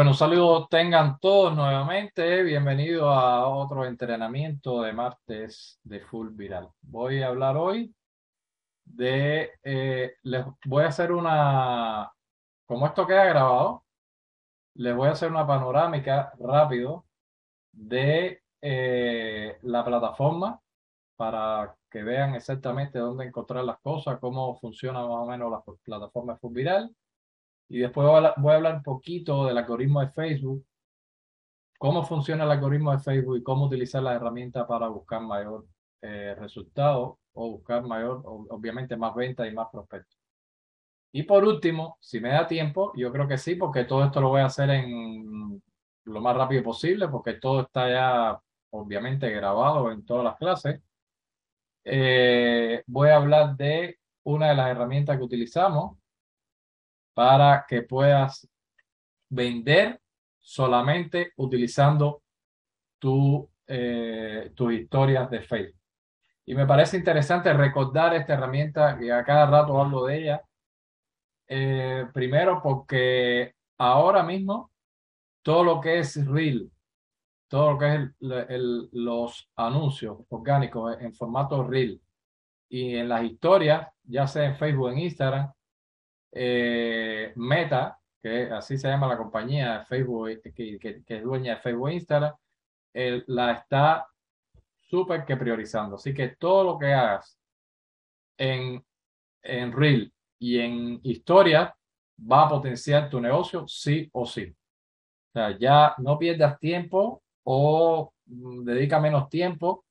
bueno, 0.00 0.14
saludos 0.14 0.66
tengan 0.70 1.18
todos 1.18 1.54
nuevamente. 1.54 2.42
Bienvenido 2.42 3.10
a 3.10 3.46
otro 3.46 3.84
entrenamiento 3.84 4.80
de 4.80 4.94
martes 4.94 5.78
de 5.84 6.00
Full 6.00 6.30
Viral. 6.30 6.70
Voy 6.80 7.22
a 7.22 7.26
hablar 7.26 7.58
hoy 7.58 7.94
de, 8.82 9.50
eh, 9.62 10.14
les 10.22 10.46
voy 10.64 10.84
a 10.84 10.86
hacer 10.86 11.12
una, 11.12 12.10
como 12.64 12.86
esto 12.86 13.06
queda 13.06 13.26
grabado, 13.26 13.84
les 14.76 14.96
voy 14.96 15.08
a 15.08 15.12
hacer 15.12 15.30
una 15.30 15.46
panorámica 15.46 16.32
rápido 16.38 17.04
de 17.70 18.42
eh, 18.62 19.58
la 19.64 19.84
plataforma 19.84 20.58
para 21.16 21.76
que 21.90 22.02
vean 22.02 22.34
exactamente 22.34 22.98
dónde 22.98 23.26
encontrar 23.26 23.64
las 23.64 23.78
cosas, 23.80 24.18
cómo 24.18 24.58
funciona 24.60 25.00
más 25.00 25.10
o 25.10 25.26
menos 25.26 25.50
la 25.50 25.62
plataforma 25.84 26.38
Full 26.38 26.54
Viral 26.54 26.96
y 27.70 27.78
después 27.78 28.06
voy 28.36 28.52
a 28.52 28.56
hablar 28.56 28.74
un 28.74 28.82
poquito 28.82 29.46
del 29.46 29.56
algoritmo 29.56 30.00
de 30.00 30.10
Facebook, 30.10 30.66
cómo 31.78 32.04
funciona 32.04 32.44
el 32.44 32.50
algoritmo 32.50 32.90
de 32.92 32.98
Facebook 32.98 33.38
y 33.38 33.42
cómo 33.44 33.66
utilizar 33.66 34.02
la 34.02 34.14
herramienta 34.14 34.66
para 34.66 34.88
buscar 34.88 35.22
mayor 35.22 35.66
eh, 36.02 36.34
resultado 36.38 37.20
o 37.32 37.50
buscar 37.52 37.84
mayor, 37.84 38.22
obviamente 38.24 38.96
más 38.96 39.14
ventas 39.14 39.48
y 39.48 39.54
más 39.54 39.68
prospectos. 39.70 40.18
Y 41.12 41.22
por 41.22 41.44
último, 41.44 41.96
si 42.00 42.20
me 42.20 42.30
da 42.30 42.46
tiempo, 42.46 42.92
yo 42.96 43.12
creo 43.12 43.28
que 43.28 43.38
sí, 43.38 43.54
porque 43.54 43.84
todo 43.84 44.04
esto 44.04 44.20
lo 44.20 44.30
voy 44.30 44.40
a 44.40 44.46
hacer 44.46 44.70
en 44.70 45.62
lo 46.04 46.20
más 46.20 46.36
rápido 46.36 46.64
posible, 46.64 47.06
porque 47.08 47.34
todo 47.34 47.62
está 47.62 47.88
ya 47.88 48.40
obviamente 48.70 49.30
grabado 49.30 49.92
en 49.92 50.04
todas 50.04 50.24
las 50.24 50.36
clases. 50.36 50.80
Eh, 51.84 52.82
voy 52.86 53.10
a 53.10 53.16
hablar 53.16 53.56
de 53.56 53.98
una 54.24 54.48
de 54.48 54.56
las 54.56 54.70
herramientas 54.70 55.16
que 55.18 55.24
utilizamos, 55.24 55.99
para 57.14 57.64
que 57.68 57.82
puedas 57.82 58.48
vender 59.28 60.00
solamente 60.38 61.32
utilizando 61.36 62.22
tu, 62.98 63.48
eh, 63.66 64.52
tus 64.54 64.72
historias 64.72 65.30
de 65.30 65.40
Facebook. 65.42 65.80
Y 66.46 66.54
me 66.54 66.66
parece 66.66 66.96
interesante 66.96 67.52
recordar 67.52 68.14
esta 68.14 68.34
herramienta 68.34 68.98
y 69.00 69.10
a 69.10 69.22
cada 69.22 69.46
rato 69.46 69.80
hablo 69.80 70.06
de 70.06 70.18
ella. 70.18 70.42
Eh, 71.46 72.06
primero 72.12 72.60
porque 72.62 73.54
ahora 73.78 74.22
mismo 74.22 74.70
todo 75.42 75.64
lo 75.64 75.80
que 75.80 75.98
es 75.98 76.26
Reel, 76.26 76.70
todo 77.48 77.72
lo 77.72 77.78
que 77.78 77.94
es 77.94 78.10
los 78.92 79.50
anuncios 79.56 80.18
orgánicos 80.28 80.96
en 81.00 81.14
formato 81.14 81.66
Reel 81.66 82.00
y 82.68 82.96
en 82.96 83.08
las 83.08 83.24
historias, 83.24 83.88
ya 84.04 84.26
sea 84.26 84.44
en 84.44 84.56
Facebook, 84.56 84.90
en 84.90 84.98
Instagram, 84.98 85.52
eh, 86.32 87.32
Meta, 87.36 87.98
que 88.22 88.44
así 88.50 88.78
se 88.78 88.88
llama 88.88 89.08
la 89.08 89.16
compañía 89.16 89.78
de 89.78 89.84
Facebook, 89.86 90.40
que, 90.54 90.78
que, 90.78 91.02
es 91.06 91.22
dueña 91.22 91.56
de 91.56 91.60
Facebook 91.60 91.88
e 91.88 91.94
Instagram, 91.94 92.34
la 93.26 93.52
está 93.52 94.06
súper 94.80 95.24
que 95.24 95.36
priorizando. 95.36 95.96
Así 95.96 96.12
que 96.12 96.28
todo 96.36 96.64
lo 96.64 96.78
que 96.78 96.92
hagas 96.92 97.38
en, 98.38 98.84
en 99.42 99.72
Reel 99.72 100.12
y 100.38 100.58
en 100.58 101.00
historia 101.02 101.74
va 102.30 102.46
a 102.46 102.48
potenciar 102.48 103.08
tu 103.08 103.20
negocio 103.20 103.66
sí 103.68 104.08
o 104.12 104.26
sí. 104.26 104.54
O 105.30 105.32
sea, 105.32 105.56
ya 105.58 105.94
no 105.98 106.18
pierdas 106.18 106.58
tiempo 106.58 107.22
o 107.44 108.12
mm, 108.26 108.64
dedica 108.64 109.00
menos 109.00 109.28
tiempo 109.28 109.84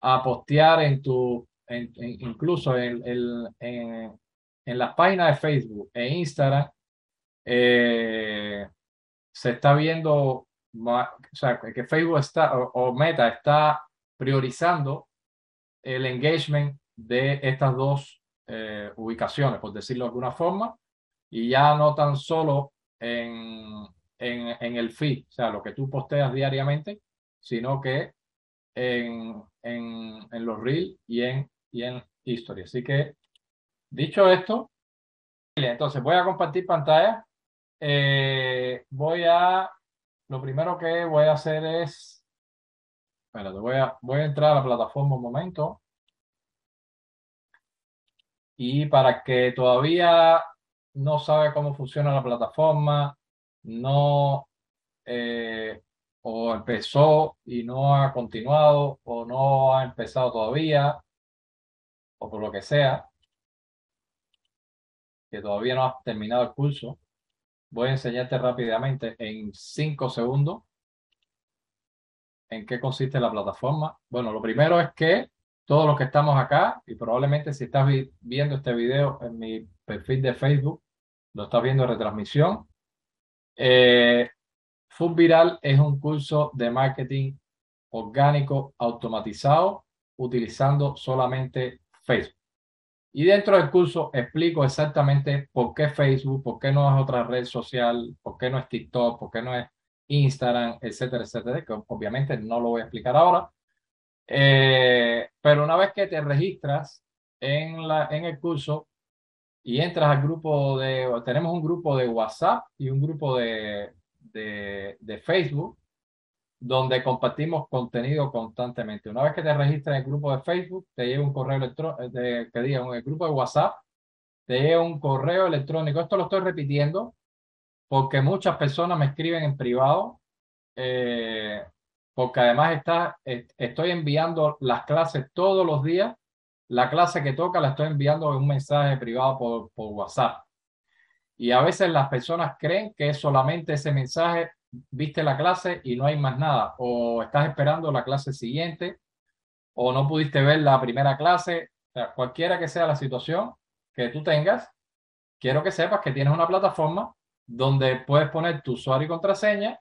a 0.00 0.22
postear 0.22 0.82
en 0.82 1.02
tu, 1.02 1.46
incluso 1.68 2.76
en, 2.76 3.02
en, 3.58 4.12
en 4.70 4.78
las 4.78 4.94
páginas 4.94 5.34
de 5.34 5.40
Facebook 5.40 5.90
e 5.92 6.08
Instagram 6.08 6.70
eh, 7.44 8.68
se 9.32 9.50
está 9.50 9.74
viendo, 9.74 10.14
o 10.14 11.06
sea, 11.32 11.58
que 11.58 11.84
Facebook 11.84 12.18
está 12.18 12.56
o, 12.56 12.94
Meta 12.94 13.26
está 13.28 13.84
priorizando 14.16 15.08
el 15.82 16.06
engagement 16.06 16.78
de 16.96 17.40
estas 17.42 17.74
dos 17.74 18.22
eh, 18.46 18.92
ubicaciones, 18.96 19.58
por 19.58 19.72
decirlo 19.72 20.04
de 20.04 20.08
alguna 20.10 20.30
forma, 20.30 20.76
y 21.30 21.48
ya 21.48 21.74
no 21.76 21.92
tan 21.94 22.16
solo 22.16 22.72
en, 23.00 23.88
en, 24.18 24.76
el 24.76 24.90
feed, 24.90 25.24
o 25.28 25.32
sea, 25.32 25.50
lo 25.50 25.62
que 25.62 25.72
tú 25.72 25.90
posteas 25.90 26.32
diariamente, 26.32 27.00
sino 27.40 27.80
que 27.80 28.12
en, 28.76 29.42
en, 29.62 30.46
los 30.46 30.60
reels 30.60 30.96
y 31.08 31.22
en, 31.22 31.50
y 31.72 31.82
en 31.82 32.04
history. 32.24 32.62
Así 32.62 32.84
que 32.84 33.14
Dicho 33.90 34.30
esto, 34.30 34.70
entonces 35.56 36.02
voy 36.02 36.14
a 36.16 36.24
compartir 36.24 36.64
pantalla. 36.64 37.24
Eh, 37.80 38.84
voy 38.90 39.24
a, 39.24 39.68
lo 40.28 40.40
primero 40.40 40.78
que 40.78 41.04
voy 41.04 41.24
a 41.24 41.32
hacer 41.32 41.64
es, 41.64 42.24
bueno, 43.32 43.60
voy 43.60 43.76
a, 43.76 43.96
voy 44.02 44.20
a 44.20 44.24
entrar 44.26 44.52
a 44.52 44.54
la 44.56 44.64
plataforma 44.64 45.16
un 45.16 45.22
momento. 45.22 45.80
Y 48.56 48.86
para 48.86 49.22
que 49.24 49.52
todavía 49.52 50.40
no 50.94 51.18
sabe 51.18 51.52
cómo 51.52 51.74
funciona 51.74 52.12
la 52.14 52.22
plataforma, 52.22 53.16
no, 53.64 54.48
eh, 55.04 55.82
o 56.22 56.54
empezó 56.54 57.38
y 57.44 57.64
no 57.64 57.96
ha 57.96 58.12
continuado, 58.12 59.00
o 59.04 59.24
no 59.24 59.74
ha 59.74 59.84
empezado 59.84 60.30
todavía, 60.32 61.00
o 62.18 62.30
por 62.30 62.40
lo 62.40 62.52
que 62.52 62.62
sea, 62.62 63.09
que 65.30 65.40
todavía 65.40 65.74
no 65.74 65.84
has 65.84 65.94
terminado 66.04 66.42
el 66.42 66.50
curso, 66.52 66.98
voy 67.70 67.88
a 67.88 67.92
enseñarte 67.92 68.36
rápidamente 68.38 69.14
en 69.18 69.52
cinco 69.54 70.10
segundos 70.10 70.62
en 72.50 72.66
qué 72.66 72.80
consiste 72.80 73.20
la 73.20 73.30
plataforma. 73.30 73.96
Bueno, 74.08 74.32
lo 74.32 74.42
primero 74.42 74.80
es 74.80 74.92
que 74.94 75.30
todos 75.64 75.86
los 75.86 75.96
que 75.96 76.04
estamos 76.04 76.36
acá, 76.36 76.82
y 76.84 76.96
probablemente 76.96 77.54
si 77.54 77.64
estás 77.64 77.88
viendo 78.20 78.56
este 78.56 78.74
video 78.74 79.20
en 79.22 79.38
mi 79.38 79.68
perfil 79.84 80.20
de 80.20 80.34
Facebook, 80.34 80.82
lo 81.34 81.44
estás 81.44 81.62
viendo 81.62 81.84
en 81.84 81.90
retransmisión. 81.90 82.66
Eh, 83.54 84.28
Viral 85.14 85.58
es 85.62 85.78
un 85.78 85.98
curso 86.00 86.50
de 86.54 86.70
marketing 86.70 87.34
orgánico 87.90 88.74
automatizado 88.78 89.84
utilizando 90.16 90.96
solamente 90.96 91.80
Facebook. 92.02 92.39
Y 93.12 93.24
dentro 93.24 93.56
del 93.56 93.70
curso 93.70 94.10
explico 94.12 94.64
exactamente 94.64 95.48
por 95.52 95.74
qué 95.74 95.88
Facebook, 95.88 96.42
por 96.44 96.58
qué 96.60 96.70
no 96.70 96.88
es 96.94 97.02
otra 97.02 97.24
red 97.24 97.44
social, 97.44 98.16
por 98.22 98.38
qué 98.38 98.50
no 98.50 98.58
es 98.58 98.68
TikTok, 98.68 99.18
por 99.18 99.30
qué 99.30 99.42
no 99.42 99.54
es 99.56 99.66
Instagram, 100.06 100.78
etcétera, 100.80 101.24
etcétera, 101.24 101.64
que 101.64 101.74
obviamente 101.88 102.36
no 102.36 102.60
lo 102.60 102.70
voy 102.70 102.80
a 102.82 102.84
explicar 102.84 103.16
ahora. 103.16 103.50
Eh, 104.26 105.28
pero 105.40 105.64
una 105.64 105.76
vez 105.76 105.92
que 105.92 106.06
te 106.06 106.20
registras 106.20 107.02
en, 107.40 107.86
la, 107.88 108.08
en 108.12 108.26
el 108.26 108.38
curso 108.38 108.88
y 109.62 109.80
entras 109.80 110.08
al 110.10 110.22
grupo 110.22 110.78
de, 110.78 111.08
tenemos 111.24 111.52
un 111.52 111.62
grupo 111.62 111.96
de 111.96 112.08
WhatsApp 112.08 112.64
y 112.78 112.90
un 112.90 113.00
grupo 113.00 113.36
de, 113.38 113.92
de, 114.20 114.96
de 115.00 115.18
Facebook, 115.18 115.79
donde 116.60 117.02
compartimos 117.02 117.68
contenido 117.68 118.30
constantemente. 118.30 119.08
Una 119.08 119.22
vez 119.22 119.34
que 119.34 119.42
te 119.42 119.54
registras 119.54 119.96
en 119.96 120.02
el 120.02 120.08
grupo 120.08 120.36
de 120.36 120.42
Facebook, 120.42 120.86
te 120.94 121.06
llega 121.06 121.22
un 121.22 121.32
correo 121.32 121.56
electrónico, 121.56 122.18
eh, 122.18 122.50
que 122.52 122.60
diga, 122.60 122.80
en 122.80 122.94
el 122.94 123.02
grupo 123.02 123.24
de 123.24 123.32
WhatsApp, 123.32 123.76
te 124.46 124.60
llega 124.60 124.80
un 124.82 125.00
correo 125.00 125.46
electrónico. 125.46 126.00
Esto 126.00 126.18
lo 126.18 126.24
estoy 126.24 126.40
repitiendo 126.40 127.14
porque 127.88 128.20
muchas 128.20 128.56
personas 128.58 128.98
me 128.98 129.06
escriben 129.06 129.42
en 129.42 129.56
privado, 129.56 130.20
eh, 130.76 131.64
porque 132.14 132.40
además 132.40 132.76
está, 132.76 133.18
estoy 133.24 133.90
enviando 133.90 134.58
las 134.60 134.84
clases 134.84 135.26
todos 135.32 135.64
los 135.66 135.82
días. 135.82 136.14
La 136.68 136.90
clase 136.90 137.22
que 137.22 137.32
toca 137.32 137.60
la 137.60 137.70
estoy 137.70 137.86
enviando 137.86 138.30
en 138.30 138.36
un 138.36 138.46
mensaje 138.46 138.96
privado 138.98 139.38
por, 139.38 139.70
por 139.72 139.92
WhatsApp. 139.92 140.44
Y 141.38 141.52
a 141.52 141.62
veces 141.62 141.88
las 141.88 142.08
personas 142.08 142.56
creen 142.58 142.92
que 142.94 143.08
es 143.08 143.18
solamente 143.18 143.72
ese 143.72 143.92
mensaje 143.92 144.50
viste 144.90 145.22
la 145.22 145.36
clase 145.36 145.80
y 145.84 145.96
no 145.96 146.06
hay 146.06 146.16
más 146.16 146.38
nada, 146.38 146.74
o 146.78 147.22
estás 147.22 147.48
esperando 147.48 147.90
la 147.90 148.04
clase 148.04 148.32
siguiente, 148.32 148.98
o 149.74 149.92
no 149.92 150.06
pudiste 150.06 150.42
ver 150.42 150.60
la 150.60 150.80
primera 150.80 151.16
clase, 151.16 151.70
cualquiera 152.14 152.58
que 152.58 152.68
sea 152.68 152.86
la 152.86 152.96
situación 152.96 153.52
que 153.94 154.08
tú 154.08 154.22
tengas, 154.22 154.70
quiero 155.38 155.62
que 155.62 155.72
sepas 155.72 156.00
que 156.00 156.12
tienes 156.12 156.32
una 156.32 156.46
plataforma 156.46 157.12
donde 157.46 157.96
puedes 158.06 158.30
poner 158.30 158.62
tu 158.62 158.72
usuario 158.72 159.06
y 159.06 159.08
contraseña 159.08 159.78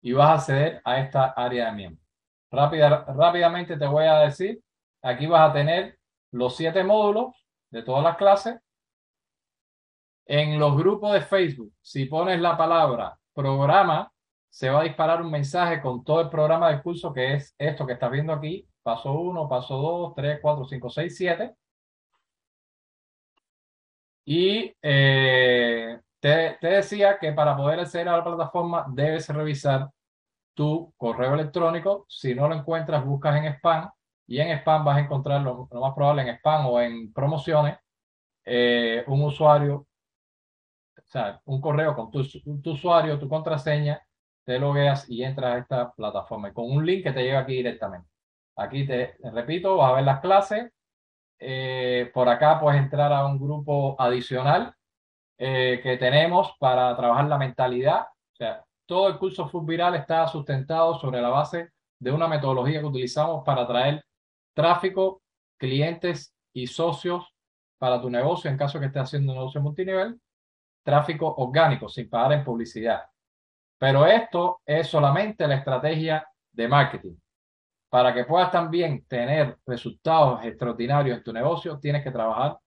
y 0.00 0.12
vas 0.12 0.28
a 0.28 0.34
acceder 0.34 0.82
a 0.84 0.98
esta 0.98 1.26
área 1.36 1.66
de 1.66 1.72
miembros. 1.72 2.06
Rápida, 2.50 3.04
rápidamente 3.06 3.76
te 3.76 3.86
voy 3.86 4.04
a 4.06 4.18
decir, 4.20 4.60
aquí 5.02 5.26
vas 5.26 5.50
a 5.50 5.52
tener 5.52 5.98
los 6.32 6.56
siete 6.56 6.82
módulos 6.82 7.46
de 7.70 7.82
todas 7.82 8.02
las 8.02 8.16
clases. 8.16 8.58
En 10.26 10.58
los 10.58 10.76
grupos 10.76 11.12
de 11.12 11.20
Facebook, 11.20 11.72
si 11.80 12.06
pones 12.06 12.40
la 12.40 12.56
palabra 12.56 13.18
programa, 13.34 14.12
se 14.52 14.68
va 14.68 14.80
a 14.80 14.84
disparar 14.84 15.22
un 15.22 15.30
mensaje 15.30 15.80
con 15.80 16.04
todo 16.04 16.20
el 16.20 16.28
programa 16.28 16.68
del 16.68 16.82
curso, 16.82 17.12
que 17.14 17.34
es 17.34 17.54
esto 17.58 17.86
que 17.86 17.94
estás 17.94 18.10
viendo 18.10 18.34
aquí, 18.34 18.68
paso 18.82 19.12
1, 19.12 19.48
paso 19.48 19.78
2, 19.78 20.14
3, 20.14 20.40
4, 20.42 20.64
5, 20.66 20.90
6, 20.90 21.16
7. 21.16 21.54
Y 24.26 24.74
eh, 24.82 25.98
te, 26.20 26.58
te 26.60 26.66
decía 26.66 27.18
que 27.18 27.32
para 27.32 27.56
poder 27.56 27.80
acceder 27.80 28.08
a 28.10 28.18
la 28.18 28.24
plataforma 28.24 28.84
debes 28.90 29.26
revisar 29.30 29.88
tu 30.54 30.92
correo 30.98 31.32
electrónico. 31.32 32.04
Si 32.08 32.34
no 32.34 32.46
lo 32.46 32.54
encuentras, 32.54 33.04
buscas 33.06 33.36
en 33.36 33.46
spam 33.54 33.90
y 34.26 34.38
en 34.38 34.50
spam 34.58 34.84
vas 34.84 34.98
a 34.98 35.00
encontrar 35.00 35.40
lo, 35.40 35.66
más 35.72 35.94
probable 35.94 36.22
en 36.22 36.36
spam 36.36 36.66
o 36.66 36.78
en 36.80 37.10
promociones 37.14 37.78
eh, 38.44 39.02
un 39.06 39.22
usuario, 39.22 39.86
o 40.96 41.06
sea, 41.06 41.40
un 41.46 41.60
correo 41.60 41.94
con 41.94 42.10
tu, 42.10 42.22
tu 42.62 42.72
usuario, 42.72 43.18
tu 43.18 43.28
contraseña, 43.28 44.02
te 44.44 44.58
lo 44.58 44.72
veas 44.72 45.08
y 45.08 45.22
entras 45.22 45.54
a 45.54 45.58
esta 45.58 45.92
plataforma 45.92 46.52
con 46.52 46.70
un 46.70 46.84
link 46.84 47.04
que 47.04 47.12
te 47.12 47.22
llega 47.22 47.40
aquí 47.40 47.54
directamente. 47.54 48.08
Aquí 48.56 48.86
te 48.86 49.16
repito, 49.32 49.76
vas 49.76 49.92
a 49.92 49.94
ver 49.96 50.04
las 50.04 50.20
clases. 50.20 50.72
Eh, 51.38 52.10
por 52.14 52.28
acá 52.28 52.60
puedes 52.60 52.80
entrar 52.80 53.12
a 53.12 53.26
un 53.26 53.38
grupo 53.38 53.96
adicional 53.98 54.74
eh, 55.38 55.80
que 55.82 55.96
tenemos 55.96 56.54
para 56.58 56.96
trabajar 56.96 57.26
la 57.26 57.38
mentalidad. 57.38 58.02
O 58.02 58.36
sea, 58.36 58.64
todo 58.86 59.08
el 59.08 59.18
curso 59.18 59.48
Food 59.48 59.66
Viral 59.66 59.94
está 59.94 60.26
sustentado 60.28 60.98
sobre 60.98 61.20
la 61.20 61.30
base 61.30 61.70
de 61.98 62.12
una 62.12 62.28
metodología 62.28 62.80
que 62.80 62.86
utilizamos 62.86 63.44
para 63.44 63.62
atraer 63.62 64.04
tráfico, 64.54 65.22
clientes 65.56 66.34
y 66.52 66.66
socios 66.66 67.32
para 67.78 68.00
tu 68.00 68.10
negocio 68.10 68.50
en 68.50 68.56
caso 68.56 68.78
que 68.78 68.86
estés 68.86 69.02
haciendo 69.02 69.32
un 69.32 69.38
negocio 69.38 69.60
multinivel, 69.60 70.20
tráfico 70.84 71.34
orgánico 71.36 71.88
sin 71.88 72.08
pagar 72.08 72.34
en 72.34 72.44
publicidad. 72.44 73.02
Pero 73.82 74.06
esto 74.06 74.60
es 74.64 74.86
solamente 74.86 75.44
la 75.48 75.56
estrategia 75.56 76.24
de 76.52 76.68
marketing. 76.68 77.16
Para 77.88 78.14
que 78.14 78.24
puedas 78.24 78.52
también 78.52 79.04
tener 79.06 79.58
resultados 79.66 80.44
extraordinarios 80.44 81.18
en 81.18 81.24
tu 81.24 81.32
negocio, 81.32 81.80
tienes 81.80 82.04
que 82.04 82.12
trabajar 82.12 82.58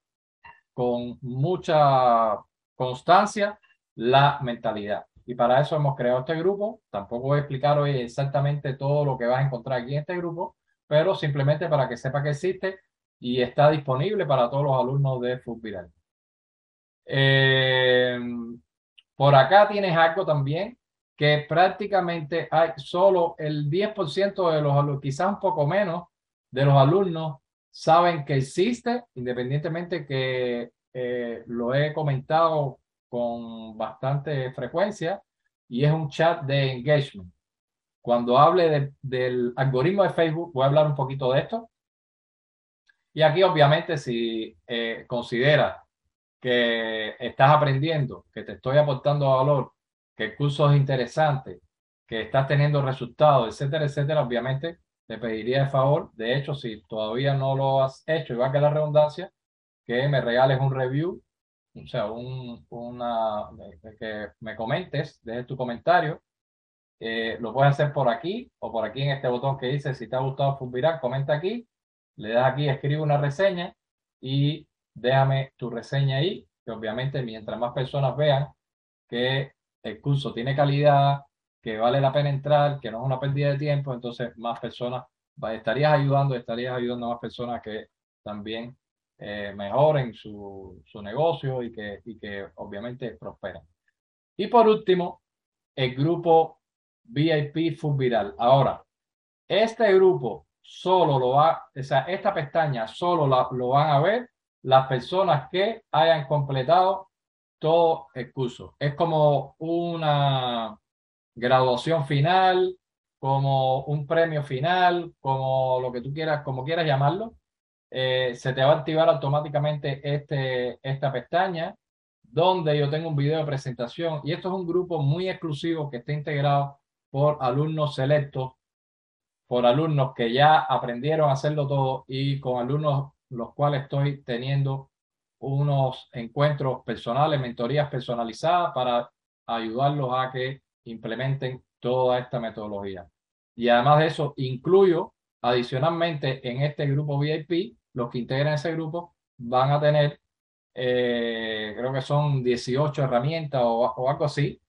con 0.74 1.16
mucha 1.22 2.36
constancia 2.74 3.58
la 3.94 4.38
mentalidad. 4.42 5.06
Y 5.24 5.34
para 5.34 5.58
eso 5.58 5.74
hemos 5.76 5.96
creado 5.96 6.18
este 6.18 6.34
grupo. 6.34 6.82
Tampoco 6.90 7.28
voy 7.28 7.38
a 7.38 7.40
explicar 7.40 7.78
hoy 7.78 7.98
exactamente 7.98 8.74
todo 8.74 9.06
lo 9.06 9.16
que 9.16 9.24
vas 9.24 9.38
a 9.38 9.46
encontrar 9.46 9.80
aquí 9.80 9.94
en 9.94 10.00
este 10.00 10.18
grupo, 10.18 10.58
pero 10.86 11.14
simplemente 11.14 11.66
para 11.66 11.88
que 11.88 11.96
sepa 11.96 12.22
que 12.22 12.30
existe 12.32 12.80
y 13.18 13.40
está 13.40 13.70
disponible 13.70 14.26
para 14.26 14.50
todos 14.50 14.64
los 14.64 14.78
alumnos 14.78 15.22
de 15.22 15.38
Food 15.38 15.62
eh, 17.06 18.18
por 19.14 19.34
acá 19.34 19.66
tienes 19.66 19.96
algo 19.96 20.26
también 20.26 20.76
que 21.16 21.46
prácticamente 21.48 22.46
hay 22.50 22.72
solo 22.76 23.34
el 23.38 23.70
10% 23.70 24.50
de 24.50 24.60
los 24.60 24.72
alumnos, 24.72 25.00
quizás 25.00 25.28
un 25.28 25.40
poco 25.40 25.66
menos, 25.66 26.04
de 26.50 26.64
los 26.64 26.74
alumnos 26.74 27.38
saben 27.70 28.24
que 28.24 28.36
existe, 28.36 29.04
independientemente 29.14 30.06
que 30.06 30.70
eh, 30.92 31.42
lo 31.46 31.74
he 31.74 31.92
comentado 31.92 32.80
con 33.08 33.76
bastante 33.76 34.52
frecuencia, 34.52 35.22
y 35.68 35.84
es 35.84 35.92
un 35.92 36.08
chat 36.08 36.42
de 36.42 36.72
engagement. 36.72 37.32
Cuando 38.00 38.38
hable 38.38 38.92
del 39.02 39.52
algoritmo 39.56 40.02
de 40.04 40.10
Facebook, 40.10 40.52
voy 40.52 40.62
a 40.62 40.66
hablar 40.66 40.86
un 40.86 40.94
poquito 40.94 41.32
de 41.32 41.40
esto. 41.40 41.68
Y 43.12 43.22
aquí, 43.22 43.42
obviamente, 43.42 43.98
si 43.98 44.56
eh, 44.66 45.04
consideras 45.08 45.78
que 46.40 47.16
estás 47.18 47.50
aprendiendo, 47.50 48.26
que 48.32 48.42
te 48.44 48.52
estoy 48.52 48.78
aportando 48.78 49.30
valor, 49.30 49.72
el 50.24 50.36
curso 50.36 50.70
es 50.70 50.76
interesante, 50.76 51.60
que 52.06 52.22
estás 52.22 52.46
teniendo 52.48 52.82
resultados, 52.82 53.48
etcétera, 53.48 53.84
etcétera, 53.86 54.22
obviamente 54.22 54.78
te 55.06 55.18
pediría 55.18 55.64
de 55.64 55.70
favor, 55.70 56.10
de 56.14 56.36
hecho, 56.36 56.54
si 56.54 56.82
todavía 56.82 57.34
no 57.34 57.56
lo 57.56 57.82
has 57.82 58.02
hecho, 58.06 58.32
igual 58.34 58.52
que 58.52 58.60
la 58.60 58.70
redundancia, 58.70 59.32
que 59.84 60.08
me 60.08 60.20
regales 60.20 60.60
un 60.60 60.74
review, 60.74 61.22
o 61.74 61.86
sea, 61.86 62.10
un, 62.10 62.66
una, 62.70 63.44
que 63.98 64.28
me 64.40 64.56
comentes, 64.56 65.20
dejes 65.22 65.46
tu 65.46 65.56
comentario. 65.56 66.22
Eh, 66.98 67.36
lo 67.40 67.52
puedes 67.52 67.72
hacer 67.72 67.92
por 67.92 68.08
aquí 68.08 68.50
o 68.58 68.72
por 68.72 68.84
aquí 68.86 69.02
en 69.02 69.10
este 69.10 69.28
botón 69.28 69.58
que 69.58 69.66
dice 69.66 69.94
si 69.94 70.08
te 70.08 70.16
ha 70.16 70.20
gustado 70.20 70.56
Fulviral, 70.56 70.98
comenta 71.00 71.34
aquí, 71.34 71.68
le 72.16 72.30
das 72.30 72.52
aquí, 72.52 72.68
escribe 72.68 73.02
una 73.02 73.18
reseña 73.18 73.74
y 74.20 74.66
déjame 74.94 75.52
tu 75.56 75.68
reseña 75.70 76.18
ahí, 76.18 76.48
que 76.64 76.70
obviamente 76.72 77.22
mientras 77.22 77.58
más 77.58 77.72
personas 77.74 78.16
vean 78.16 78.48
que 79.08 79.52
el 79.86 80.00
curso 80.00 80.32
tiene 80.32 80.56
calidad, 80.56 81.20
que 81.62 81.78
vale 81.78 82.00
la 82.00 82.12
pena 82.12 82.28
entrar, 82.28 82.80
que 82.80 82.90
no 82.90 82.98
es 83.00 83.06
una 83.06 83.20
pérdida 83.20 83.50
de 83.50 83.58
tiempo, 83.58 83.94
entonces 83.94 84.36
más 84.36 84.58
personas 84.58 85.04
estarías 85.52 85.92
ayudando, 85.92 86.34
estarías 86.34 86.76
ayudando 86.76 87.06
a 87.06 87.08
más 87.10 87.18
personas 87.20 87.62
que 87.62 87.86
también 88.22 88.76
eh, 89.18 89.52
mejoren 89.56 90.12
su, 90.12 90.82
su, 90.84 91.00
negocio 91.02 91.62
y 91.62 91.72
que, 91.72 92.00
y 92.04 92.18
que 92.18 92.48
obviamente 92.56 93.16
prosperen. 93.16 93.62
Y 94.36 94.48
por 94.48 94.66
último, 94.68 95.22
el 95.76 95.94
grupo 95.94 96.60
VIP 97.04 97.78
Full 97.78 97.96
Viral. 97.96 98.34
Ahora, 98.38 98.82
este 99.48 99.94
grupo 99.94 100.48
solo 100.60 101.18
lo 101.18 101.30
va, 101.30 101.64
o 101.74 101.82
sea, 101.82 102.00
esta 102.00 102.34
pestaña 102.34 102.88
solo 102.88 103.26
lo 103.26 103.68
van 103.68 103.90
a 103.90 104.00
ver 104.00 104.30
las 104.62 104.88
personas 104.88 105.48
que 105.50 105.82
hayan 105.92 106.26
completado 106.26 107.08
todo 107.58 108.08
el 108.14 108.32
curso. 108.32 108.74
Es 108.78 108.94
como 108.94 109.54
una 109.58 110.78
graduación 111.34 112.06
final, 112.06 112.76
como 113.18 113.84
un 113.84 114.06
premio 114.06 114.42
final, 114.42 115.14
como 115.20 115.80
lo 115.80 115.92
que 115.92 116.00
tú 116.00 116.12
quieras, 116.12 116.42
como 116.42 116.64
quieras 116.64 116.86
llamarlo. 116.86 117.34
Eh, 117.90 118.34
se 118.34 118.52
te 118.52 118.62
va 118.62 118.72
a 118.72 118.78
activar 118.78 119.08
automáticamente 119.08 120.00
este, 120.02 120.78
esta 120.82 121.12
pestaña 121.12 121.74
donde 122.22 122.76
yo 122.78 122.90
tengo 122.90 123.08
un 123.08 123.16
video 123.16 123.38
de 123.38 123.44
presentación 123.44 124.20
y 124.24 124.32
esto 124.32 124.48
es 124.48 124.54
un 124.54 124.66
grupo 124.66 125.00
muy 125.00 125.28
exclusivo 125.28 125.90
que 125.90 125.98
está 125.98 126.12
integrado 126.12 126.78
por 127.10 127.38
alumnos 127.40 127.94
selectos, 127.94 128.52
por 129.46 129.64
alumnos 129.64 130.12
que 130.14 130.32
ya 130.32 130.58
aprendieron 130.58 131.30
a 131.30 131.34
hacerlo 131.34 131.66
todo 131.66 132.04
y 132.08 132.40
con 132.40 132.60
alumnos 132.60 133.12
los 133.30 133.54
cuales 133.54 133.84
estoy 133.84 134.22
teniendo 134.22 134.90
unos 135.46 136.08
encuentros 136.12 136.82
personales, 136.84 137.40
mentorías 137.40 137.88
personalizadas 137.88 138.72
para 138.74 139.10
ayudarlos 139.46 140.10
a 140.12 140.30
que 140.32 140.62
implementen 140.84 141.62
toda 141.80 142.18
esta 142.18 142.40
metodología. 142.40 143.06
Y 143.54 143.68
además 143.68 144.00
de 144.00 144.06
eso, 144.06 144.34
incluyo 144.36 145.14
adicionalmente 145.42 146.46
en 146.48 146.62
este 146.62 146.86
grupo 146.86 147.18
VIP, 147.18 147.76
los 147.94 148.10
que 148.10 148.18
integran 148.18 148.54
ese 148.54 148.72
grupo 148.72 149.14
van 149.38 149.72
a 149.72 149.80
tener, 149.80 150.20
eh, 150.74 151.74
creo 151.76 151.92
que 151.92 152.02
son 152.02 152.42
18 152.42 153.04
herramientas 153.04 153.62
o 153.64 154.08
algo 154.08 154.24
así, 154.24 154.60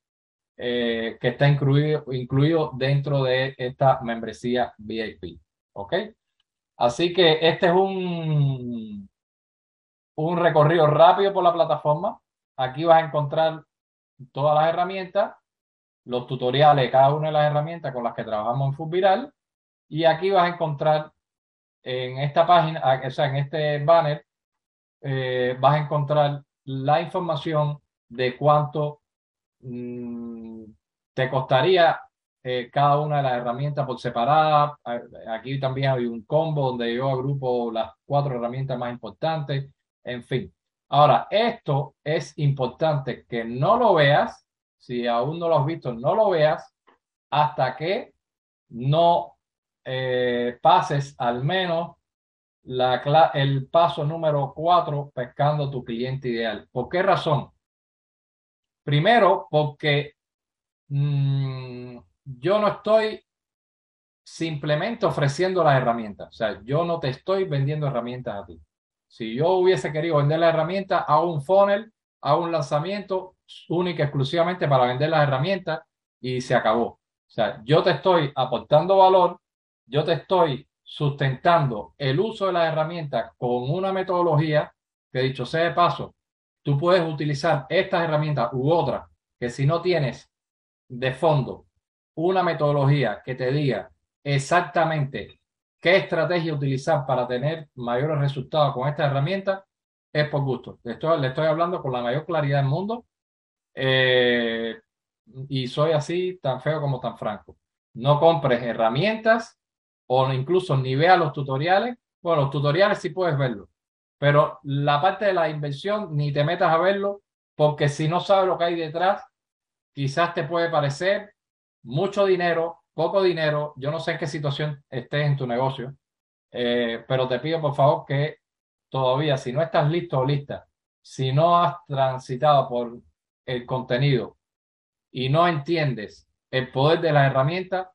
eh, 0.57 1.17
que 1.22 1.29
está 1.29 1.48
incluido, 1.48 2.05
incluido 2.12 2.72
dentro 2.75 3.24
de 3.24 3.53
esta 3.57 4.00
membresía 4.01 4.74
VIP. 4.77 5.39
¿Ok? 5.74 5.93
Así 6.77 7.13
que 7.13 7.39
este 7.48 7.67
es 7.67 7.74
un, 7.74 9.10
un 10.17 10.38
recorrido 10.38 10.88
rápido 10.88 11.33
por 11.33 11.43
la 11.43 11.53
plataforma. 11.53 12.19
Aquí 12.57 12.83
vas 12.83 13.03
a 13.03 13.05
encontrar 13.07 13.63
todas 14.31 14.55
las 14.55 14.69
herramientas, 14.69 15.36
los 16.05 16.27
tutoriales 16.27 16.91
cada 16.91 17.13
una 17.13 17.27
de 17.27 17.33
las 17.33 17.51
herramientas 17.51 17.93
con 17.93 18.03
las 18.03 18.13
que 18.13 18.24
trabajamos 18.24 18.69
en 18.69 18.74
Food 18.74 18.89
Viral. 18.89 19.33
Y 19.89 20.03
aquí 20.05 20.31
vas 20.31 20.45
a 20.45 20.53
encontrar 20.53 21.12
en 21.83 22.19
esta 22.19 22.45
página, 22.45 22.81
ah, 22.83 23.01
o 23.05 23.12
sea, 23.12 23.27
en 23.27 23.38
este 23.38 23.83
banner, 23.83 24.25
eh, 25.01 25.57
vas 25.59 25.75
a 25.75 25.77
encontrar 25.79 26.43
la 26.65 27.01
información 27.01 27.79
de 28.09 28.36
cuánto 28.38 29.01
Mm, 29.62 30.65
te 31.13 31.29
costaría 31.29 32.00
eh, 32.43 32.69
cada 32.71 33.00
una 33.00 33.17
de 33.17 33.24
las 33.24 33.33
herramientas 33.33 33.86
por 33.86 34.00
separada. 34.00 34.77
Aquí 35.29 35.59
también 35.59 35.91
hay 35.91 36.05
un 36.05 36.24
combo 36.24 36.67
donde 36.69 36.93
yo 36.95 37.09
agrupo 37.09 37.71
las 37.71 37.91
cuatro 38.05 38.36
herramientas 38.36 38.77
más 38.77 38.91
importantes. 38.93 39.69
En 40.07 40.23
fin. 40.23 40.53
Ahora, 40.89 41.27
esto 41.29 41.95
es 42.01 42.37
importante 42.37 43.25
que 43.25 43.43
no 43.43 43.77
lo 43.77 43.95
veas, 43.95 44.47
si 44.77 45.05
aún 45.05 45.37
no 45.37 45.49
lo 45.49 45.59
has 45.59 45.65
visto, 45.65 45.93
no 45.93 46.15
lo 46.15 46.29
veas 46.29 46.73
hasta 47.29 47.75
que 47.75 48.13
no 48.69 49.37
eh, 49.83 50.57
pases 50.61 51.13
al 51.17 51.43
menos 51.43 51.97
el 53.33 53.67
paso 53.67 54.05
número 54.05 54.53
cuatro 54.55 55.11
pescando 55.13 55.69
tu 55.69 55.83
cliente 55.83 56.29
ideal. 56.29 56.67
¿Por 56.71 56.87
qué 56.87 57.01
razón? 57.03 57.51
Primero, 58.83 59.47
porque 59.49 60.13
mm, 60.87 61.97
yo 62.23 62.59
no 62.59 62.67
estoy 62.69 63.21
simplemente 64.23 65.05
ofreciendo 65.05 65.63
las 65.65 65.81
herramientas. 65.81 66.29
O 66.29 66.33
sea, 66.33 66.61
yo 66.63 66.85
no 66.85 66.97
te 66.97 67.09
estoy 67.09 67.43
vendiendo 67.43 67.87
herramientas 67.87 68.43
a 68.43 68.45
ti. 68.45 68.61
Si 69.07 69.35
yo 69.35 69.53
hubiese 69.53 69.91
querido 69.91 70.17
vender 70.17 70.39
las 70.39 70.53
herramientas, 70.53 71.03
hago 71.07 71.33
un 71.33 71.41
funnel, 71.41 71.91
hago 72.21 72.43
un 72.43 72.51
lanzamiento 72.51 73.35
único 73.69 74.03
exclusivamente 74.03 74.67
para 74.67 74.85
vender 74.85 75.09
las 75.09 75.23
herramientas 75.23 75.81
y 76.19 76.41
se 76.41 76.55
acabó. 76.55 76.85
O 76.85 77.29
sea, 77.29 77.61
yo 77.65 77.83
te 77.83 77.91
estoy 77.91 78.31
aportando 78.35 78.97
valor, 78.97 79.39
yo 79.85 80.03
te 80.03 80.13
estoy 80.13 80.67
sustentando 80.83 81.93
el 81.97 82.19
uso 82.19 82.47
de 82.47 82.53
las 82.53 82.71
herramientas 82.71 83.31
con 83.37 83.69
una 83.69 83.91
metodología 83.91 84.71
que 85.11 85.19
dicho 85.19 85.45
sea 85.45 85.63
de 85.63 85.71
paso, 85.71 86.15
tú 86.63 86.77
puedes 86.77 87.01
utilizar 87.01 87.65
estas 87.69 88.03
herramientas 88.03 88.49
u 88.53 88.71
otras 88.71 89.05
que 89.39 89.49
si 89.49 89.65
no 89.65 89.81
tienes 89.81 90.29
de 90.87 91.13
fondo 91.13 91.65
una 92.15 92.41
metodología 92.43 93.21
que 93.23 93.35
te 93.35 93.51
diga 93.51 93.91
exactamente 94.23 95.37
qué 95.79 95.98
estrategia 95.98 96.53
utilizar 96.53 97.05
para 97.05 97.27
tener 97.27 97.69
mayores 97.75 98.19
resultados 98.19 98.74
con 98.74 98.88
esta 98.88 99.05
herramienta, 99.05 99.65
es 100.12 100.29
por 100.29 100.41
gusto. 100.43 100.79
Le 100.84 100.93
estoy, 100.93 101.19
le 101.19 101.27
estoy 101.27 101.46
hablando 101.48 101.81
con 101.81 101.91
la 101.91 102.01
mayor 102.01 102.25
claridad 102.25 102.60
del 102.60 102.69
mundo 102.69 103.05
eh, 103.74 104.79
y 105.50 105.67
soy 105.67 105.91
así 105.91 106.39
tan 106.41 106.62
feo 106.62 106.81
como 106.81 107.00
tan 107.00 107.17
franco. 107.17 107.57
No 107.93 108.19
compres 108.19 108.62
herramientas 108.63 109.57
o 110.07 110.31
incluso 110.31 110.77
ni 110.77 110.96
veas 110.96 111.19
los 111.19 111.34
tutoriales. 111.34 111.98
Bueno, 112.22 112.43
los 112.43 112.51
tutoriales 112.51 113.00
sí 113.00 113.10
puedes 113.10 113.38
verlos, 113.38 113.69
pero 114.17 114.60
la 114.63 115.01
parte 115.01 115.25
de 115.25 115.34
la 115.34 115.50
inversión 115.50 116.15
ni 116.15 116.31
te 116.31 116.43
metas 116.43 116.72
a 116.72 116.77
verlo 116.77 117.22
porque 117.55 117.89
si 117.89 118.07
no 118.07 118.19
sabes 118.19 118.48
lo 118.48 118.57
que 118.57 118.65
hay 118.65 118.75
detrás, 118.75 119.24
quizás 119.93 120.34
te 120.34 120.43
puede 120.43 120.69
parecer 120.69 121.34
mucho 121.84 122.25
dinero, 122.25 122.84
poco 122.98 123.22
dinero. 123.22 123.74
Yo 123.77 123.92
no 123.92 124.00
sé 124.00 124.13
en 124.13 124.18
qué 124.18 124.25
situación 124.27 124.84
estés 124.89 125.27
en 125.27 125.38
tu 125.38 125.46
negocio, 125.46 125.96
eh, 126.51 127.06
pero 127.08 127.27
te 127.27 127.39
pido 127.39 127.62
por 127.62 127.75
favor 127.75 128.06
que 128.08 128.39
todavía, 128.89 129.38
si 129.38 129.54
no 129.54 129.62
estás 129.62 129.88
listo 129.89 130.20
o 130.20 130.25
lista, 130.25 130.68
si 131.01 131.32
no 131.32 131.58
has 131.60 131.75
transitado 131.86 132.68
por 132.68 132.98
el 133.46 133.66
contenido 133.68 134.38
y 135.12 135.30
no 135.30 135.48
entiendes 135.48 136.27
el 136.50 136.72
poder 136.72 137.00
de 137.00 137.13
la 137.13 137.27
herramienta, 137.27 137.92